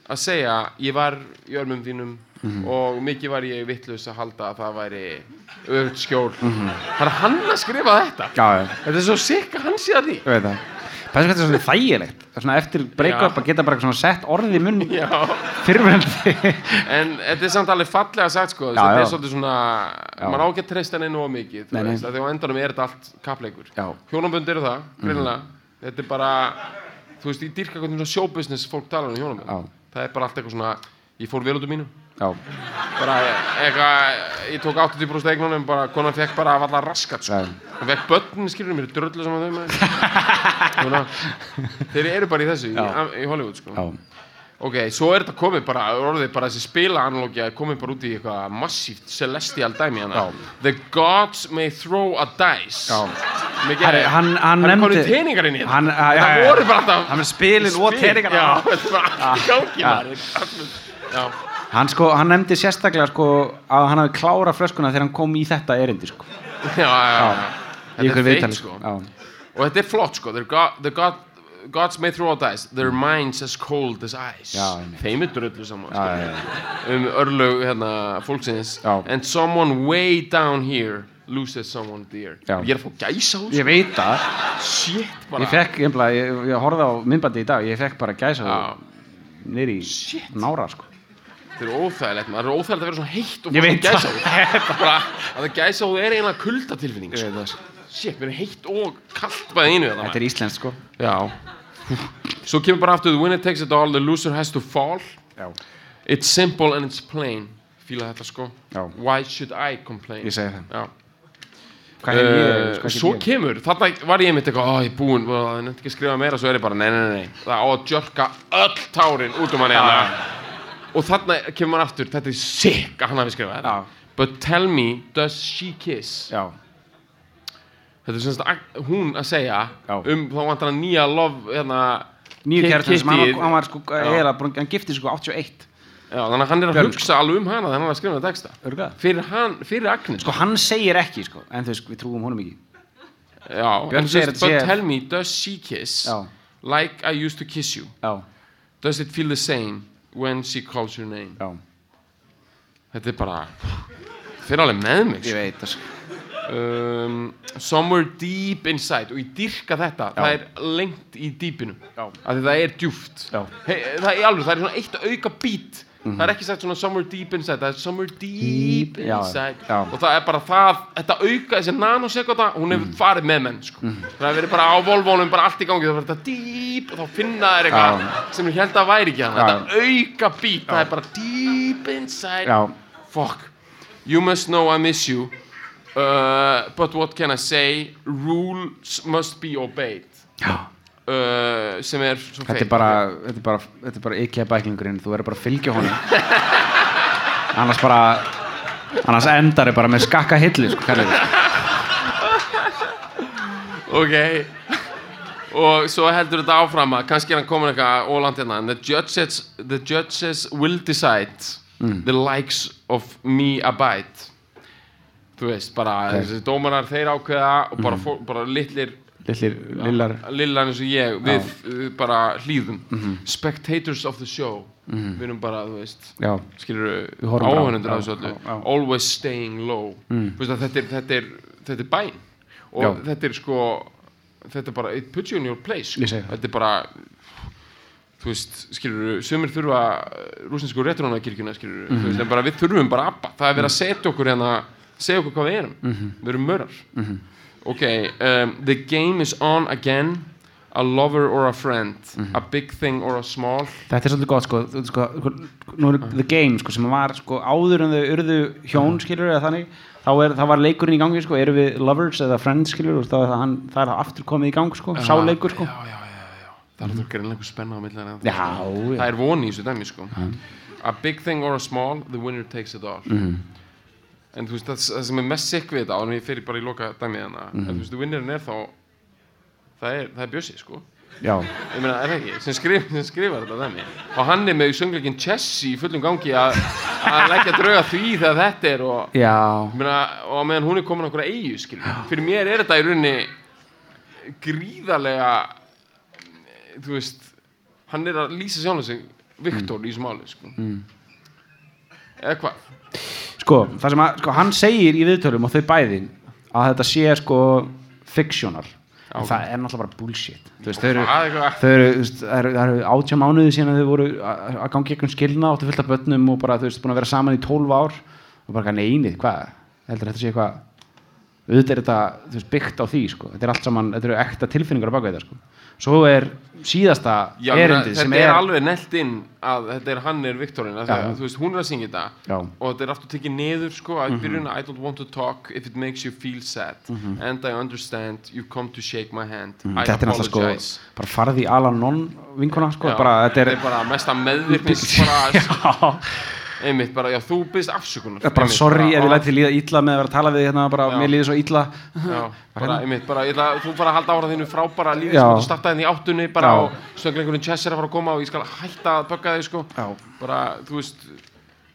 [0.08, 1.18] að segja ég var
[1.48, 2.16] í örmum þínum
[2.70, 5.04] og mikið var ég vittlust að halda að það væri
[5.66, 6.32] öðvöld skjól.
[6.38, 8.30] Það er hann að skrifa þetta.
[8.38, 10.18] Já, já, þetta er svo sikk að hann sé að því.
[10.22, 10.66] Ég veit það.
[11.08, 12.24] Hvað þetta er svona þægilegt.
[12.34, 15.06] Það svona eftir break-up að geta bara svona sett orðið í munn já,
[15.66, 16.34] fyrirverandi
[16.98, 19.54] en þetta er samt alveg fallega sagt sko, þetta er svolítið svona
[19.88, 23.08] á ekki að treysta henni nóg mikið þú veist, því á endanum er þetta allt
[23.24, 23.72] kappleikur.
[23.72, 23.86] Já.
[24.12, 25.40] hjónabönd eru það, greinilega.
[25.78, 26.30] Þetta er bara,
[27.22, 29.58] þú veist, í dýrka hvernig svona showbusiness fólk tala um Já.
[29.94, 30.74] það er bara allt eitthvað svona,
[31.18, 31.86] ég fór vel út um mínu
[32.18, 32.32] Já,
[32.98, 33.16] bara
[33.62, 37.38] eitthvað, ég tók 80% eignunum bara, konan fekk bara að valla raskat sko.
[37.78, 39.68] Hún fekk börnin, skilur mér, dröllu saman
[40.82, 41.04] þau
[41.94, 42.76] þeir eru bara í þessu í,
[43.22, 43.70] í Hollywood sko.
[43.70, 43.84] já,
[44.60, 48.14] ok, svo er þetta komið bara, orðið bara þessi spila analógia komið bara út í
[48.16, 50.24] eitthvað massíft celestial dæmi hana
[50.62, 52.90] the gods may throw a dice.
[53.78, 55.70] Herri, hann- hann er nefndi- komið teningar inn í þetta.
[55.72, 58.38] Hann- það voru bara alltaf Hann er spilin og teningarna.
[58.38, 59.88] já, þetta var allt í gangi Já.
[59.94, 61.32] maður.
[61.70, 65.44] hann sko, hann nefndi sérstaklega sko að hann hafi klárað flöskuna þegar hann kom í
[65.46, 66.24] þetta erindi sko.
[66.76, 67.48] Já, já, já.
[67.98, 68.78] Þetta er feitt sko.
[68.82, 68.92] já,
[69.56, 70.32] og þetta er flott sko.
[70.32, 70.44] The
[70.90, 71.14] God,
[71.70, 75.00] Gods may throw out dice their minds as cold as ice Já, einmitt.
[75.02, 76.94] þeim er dröllu saman sko.
[76.94, 77.90] um örlög hérna,
[78.24, 79.02] fólksins Já.
[79.08, 82.60] and someone way down here loses someone dear Já.
[82.64, 84.22] ég er að fá gæsa út ég veit það
[84.64, 88.14] shit bara ég fekk, ég, ég, ég horfði á myndbandi í dag ég fekk bara
[88.16, 88.76] gæsa Já.
[89.44, 89.80] nýri
[90.34, 90.84] nára sko
[91.58, 94.14] þetta er óþægilegt maður er óþægilegt að vera svona heitt og fá veit gæsa það.
[94.14, 97.28] út bara að það gæsa út er eiginlega kuldatilfinning Ég sko.
[97.28, 97.58] veit það, sko.
[97.90, 100.72] Shit, mér er heitt og kallt bæði einu þetta er íslenskt sko.
[101.00, 101.14] Já.
[102.44, 105.00] Svo kemur bara aftur the winner takes it all the loser has to fall.
[105.38, 105.52] Já,
[106.06, 107.48] It's simple and it's plain.
[107.88, 108.50] Fíla þetta sko.
[108.72, 108.86] Já.
[108.96, 110.24] Why should I complain?
[110.24, 110.64] Ég segi það.
[110.72, 110.88] Já.
[110.88, 110.98] ég,
[111.98, 115.80] Uh, Svo kemur, þarna var ég mitt eitthvað Ó, ég er búinn, það er nefnt
[115.82, 118.26] ekki að skrifa meira Svo er ég bara, nei, nei, nei, Það á að djörka
[118.54, 119.96] öll tárin út um hann hérna.
[120.94, 123.66] Og þarna kemur maður aftur Þetta er sick að hann hafi skrifað.
[124.18, 126.30] But tell me, does she kiss?
[126.30, 126.46] Já,
[128.08, 129.56] Þetta er semst að- hún að segja.
[129.92, 131.80] Um, þá vantar hann nýja love hérna,
[132.48, 135.66] nýju kærtan sem hann var, hann var sko, eða, búinn- hann gifti sko 81
[136.08, 137.90] Já, þannig að hann er að Björn, hugsa alveg um hana Þannig að hann er
[137.92, 138.92] að skrifa þetta texta.
[139.02, 142.38] Fyrir, hann, fyrir Agnes sko hann segir ekki sko en þú veist, við trúum honum
[142.40, 142.56] ekki
[143.50, 146.26] Já, Björn segir að but tell me, does she kiss Já.
[146.62, 147.84] like I used to kiss you?
[148.02, 148.22] já,
[148.80, 149.84] Does it feel the same
[150.14, 151.36] when she calls your name?
[151.38, 151.58] já,
[152.94, 153.46] Þetta er bara,
[154.48, 155.22] fyrir alveg með mig.
[155.22, 155.34] ég sko.
[155.36, 155.97] veit það sko
[156.48, 160.22] Um, somewhere deep inside, og ég dyrka þetta, Já.
[160.22, 162.06] það er lengt í dýpinu, Já.
[162.08, 163.26] af því það er djúft.
[163.32, 163.42] Já.
[163.66, 165.84] Hey, það er alveg, það er svona eitt auka beat.
[166.08, 169.80] Það er ekki sagt svona somewhere deep inside, það er somewhere deep já, inside já.
[169.82, 173.82] og það er bara það, þetta auka, þessi nanosekunda, hún hefur farið með menn sko.
[173.82, 177.02] það hefur verið bara á volvónum, bara allt í gangi það var þetta deep og
[177.02, 178.22] þá finna þær eitthvað Já.
[178.38, 179.28] sem ég held að væri ekki Já.
[179.40, 182.58] þetta auka beat, það er bara deep inside já,
[183.18, 183.44] fuck,
[184.06, 185.28] you must know I miss you
[185.96, 187.90] uh, but what can I say?
[188.04, 190.04] Rules must be obeyed.
[190.40, 190.66] Já.
[191.08, 192.90] uh, sem er svo þetta er bara
[193.26, 195.00] þetta er bara, þetta er bara IKEA bæklingurinn.
[195.02, 195.96] Þú verður bara að fylgja honum.
[197.62, 198.00] Annars bara
[199.08, 201.18] annars endar ég bara með skakka hillu sko, kallar við.
[203.98, 204.14] ok.
[205.58, 208.60] Og svo heldur þetta áfram að kannski er hann komin eitthvað ólant hérna.
[208.68, 212.00] The judges, the judges will decide Mm.
[212.04, 214.24] the likes of me abide
[215.38, 216.14] þú veist, bara Ok.
[216.14, 216.22] Mm.
[216.22, 218.92] þessi dómarar þeir ákveða og bara, fó, bara litlir
[219.28, 223.18] litlir, lillar lillar eins og ég við uh, bara hlýðum Mhm.
[223.26, 227.64] spectators of the show við erum bara, þú veist já, skilur Við horfum bara á-
[227.64, 228.62] áhörundur já, af þessu öllu já, já.
[228.66, 230.30] always staying low mm.
[230.38, 231.24] veist, að þetta, er, þetta, er,
[231.66, 232.12] þetta er bæn
[232.72, 232.94] og Já.
[233.04, 233.92] þetta er sko
[234.48, 236.00] þetta er bara, it puts you in your place sko.
[236.06, 236.86] Þetta er bara
[238.18, 239.80] þú veist, skilur sumir þurfa
[240.50, 241.20] rúsinsku réttunána
[241.54, 241.98] skilur Mhm.
[241.98, 244.64] mm veist, en bara við þurfum bara abba það er verið að setja okkur hérna
[244.98, 245.74] segja okkur hvað við erum.
[245.82, 246.12] Mhm.
[246.22, 246.80] við erum mörar
[247.68, 247.82] ok,
[248.20, 250.24] um, the game is on again.
[250.72, 251.96] A lover or a friend.
[252.16, 252.34] Mhm.
[252.34, 253.66] a big thing or a small.
[253.88, 255.06] Þetta er svolítið gott sko, sko
[255.78, 258.36] nú er The Game sko, sem var sko áður en þau urðu
[258.68, 259.66] hjón skilur eða þannig
[260.04, 263.26] þá, er, var leikurinn í gangi sko, eru við lovers eða friends skilur og það,
[263.40, 265.64] hann, það er aftur komið í gang sko, sá leikur sko.
[265.64, 266.52] Já, já, já, já.
[266.78, 267.80] það er alltaf greinlega einhver spenna á
[268.28, 268.48] Já,
[269.00, 270.08] það er von í þessu dæmi sko.
[270.84, 273.00] a big thing or a small the winner takes it all.
[273.06, 273.36] Mhm.
[274.38, 276.44] En þú veist það, það sem er mest sikk við þetta áður en ég fyrir
[276.46, 277.64] bara í loka dæmi hana Mhm.
[277.68, 278.54] en þú veist, winnerin er þá
[279.80, 280.80] það er, það er Bjössi sko.
[281.18, 283.82] Já, ég meina, er það ekki, sem, skrif, sem skrifar þetta dæmi.
[284.16, 286.54] Og hann er með söngleikin Chessie í fullum gangi að
[287.08, 289.10] að leggja drauga því þegar þetta er og
[289.74, 289.96] meina,
[290.30, 291.82] og meðan hún er komin á okkur eigu skilur.
[292.08, 293.26] fyrir mér er þetta í rauninni
[294.44, 295.30] gríðarlega
[296.84, 297.22] þú veist
[297.92, 299.02] hann er að lýsa sjálf sig
[299.42, 300.50] Viktor í þessu máli sko.
[302.22, 302.52] eða hvað
[303.48, 306.02] sko, það sem að, sko, hann segir í viðtölum og þau bæði
[306.52, 307.38] að þetta sé sko
[308.08, 308.66] fictional.
[309.08, 309.28] En ok.
[309.30, 310.48] það er náttúrulega bara bullshit.
[310.66, 311.92] Veist, þau eru, er þau eru,
[312.38, 315.88] eru, eru átjá mánuði síðan að þau voru að gangi einhvern skilna áttu fullt af
[315.88, 317.96] börnum og bara, þú veist, búin að vera saman í 12 ár.
[318.48, 319.54] Og bara neinið, hvað?
[319.88, 320.58] Heldur þetta sé eitthvað
[321.48, 321.98] auðvitað er þetta
[322.34, 323.32] veist, byggt á því, sko.
[323.32, 325.40] Þetta er allt saman, þetta eru ekta tilfinningar á baka þetta, sko
[325.78, 326.28] svo er
[326.66, 329.12] síðasta Já, meina, erindið þetta er, er, alveg nelt inn
[329.46, 330.96] að þetta er hann er Viktorin Já.
[331.14, 334.16] þú veist, hún er að syngja þetta og þetta er aftur tekið niður sko, að
[334.24, 336.74] byrjun I don't want to talk if it makes you feel sad.
[337.22, 339.54] And I understand you've come to shake my hand.
[339.64, 339.84] I Mhm.
[339.86, 340.78] þetta er náttúrulega sko apologize.
[340.96, 344.14] bara farði í Alanon vinkona, sko, bara, þetta er bara mesta
[345.38, 345.94] já,
[346.64, 349.80] einmitt, bara, já, þú byrst afsökunar bara einmitt, sorry ef ég bara- læti líða illa
[349.80, 350.96] með að vera að tala við þig hérna, bara Já.
[350.98, 351.62] mér líður svo illa
[351.94, 352.22] Já,
[352.58, 355.20] bara, einmitt, bara, ég ætla, þú bara halda ára þínu frábara lífi Já.
[355.22, 356.58] sem þú startaði henni í áttunni bara Já.
[356.62, 359.44] og söngleikurinn Chess er að fara að koma og ég skal hætta að bögga þig
[359.48, 359.86] sko Já.
[360.20, 360.96] bara, þú veist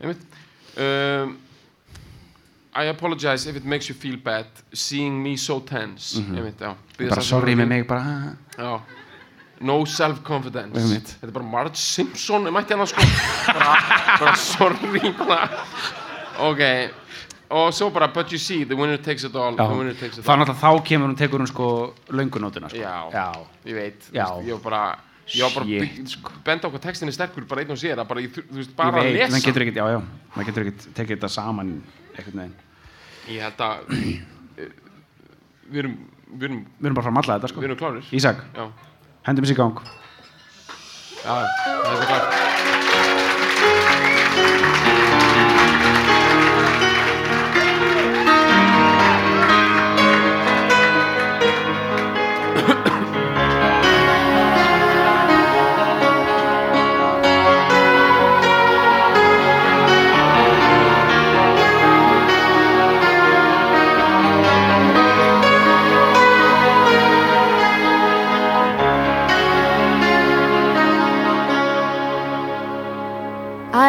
[0.01, 0.21] einmitt
[0.77, 1.37] um,
[2.75, 6.99] I apologize if it makes you feel bad seeing me so tense einmitt, já Biðjast
[6.99, 7.09] Mhm.
[7.09, 7.67] bara sorry með því.
[7.69, 8.79] mig bara Já
[9.63, 10.81] No self-confidence.
[11.21, 13.05] Þetta er bara Marge Simpson mætti hann sko
[13.47, 13.77] bara,
[14.19, 15.47] bara sorry bara.
[16.43, 16.61] Ok
[17.53, 19.67] Og svo bara But you see, the winner takes it all Já.
[19.69, 22.81] The winner takes it all þá kemur hún tekur hún sko löngunótuna sko.
[22.81, 23.09] Já.
[23.13, 23.27] já.
[23.65, 24.27] Ég veit, Já.
[24.35, 24.83] veist, ég var bara
[25.33, 26.31] Ég var bara sko.
[26.43, 28.75] benda á hvað textin er sterkur bara einn og sér að bara, ég, veist, Ég
[28.75, 29.99] bara að veit, maður getur ekkert, já, já,
[30.35, 31.69] maður getur ekkert tekið þetta saman
[32.17, 32.55] einhvern veginn.
[33.31, 33.93] Ég held að
[34.59, 34.73] eh,
[35.73, 35.93] Við erum,
[36.33, 37.61] við erum, Við erum bara að fara að malla þetta, sko.
[37.63, 38.65] við erum klárir Ísak, Já,
[39.27, 39.83] hendum þessi gang.
[41.23, 42.42] já, það er klart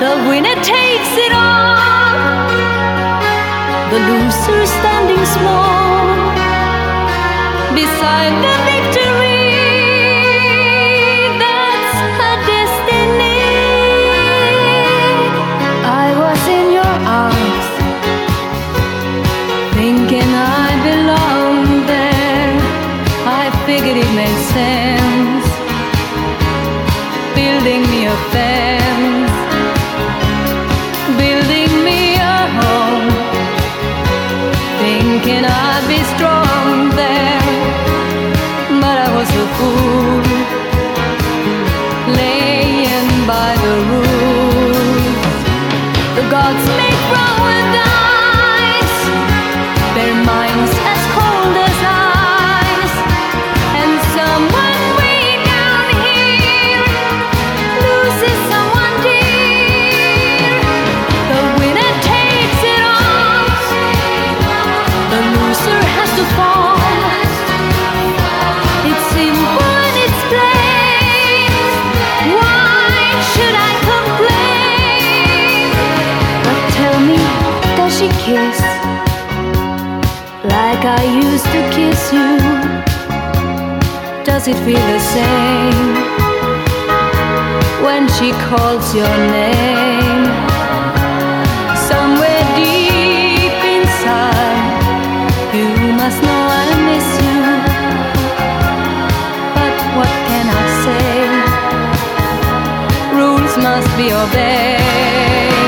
[0.00, 2.46] The winner takes it all,
[3.90, 6.06] the loser standing small
[7.74, 9.42] beside the victory.
[11.42, 13.42] That's her destiny.
[15.82, 16.94] I was in your
[17.24, 17.66] arms,
[19.74, 22.54] thinking I belonged there.
[23.26, 25.46] I figured it made sense
[27.34, 28.16] building me a
[84.48, 86.08] it feel the same?
[87.98, 90.24] when she calls your name.
[91.90, 94.70] Somewhere deep inside,
[95.56, 95.68] you
[96.00, 97.40] must know I miss you.
[99.56, 101.12] But what can I say?
[103.18, 105.67] Rules must be obeyed.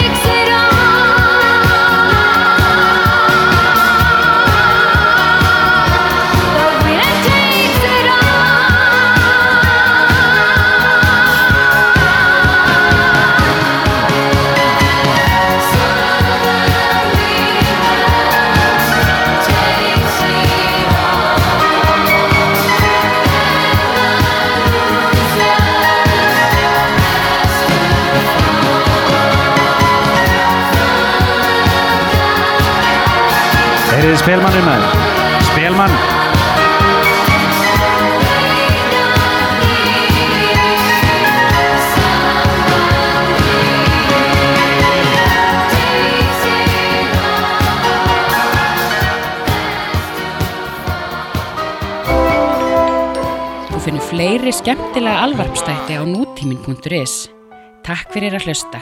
[34.01, 34.93] Heyriði spilmannir maður
[35.45, 35.91] Spilmann
[53.67, 57.29] Þú finnur fleiri skemmtilega alvarpstætti á nútímin.is.
[57.85, 58.81] Takk fyrir að hlusta.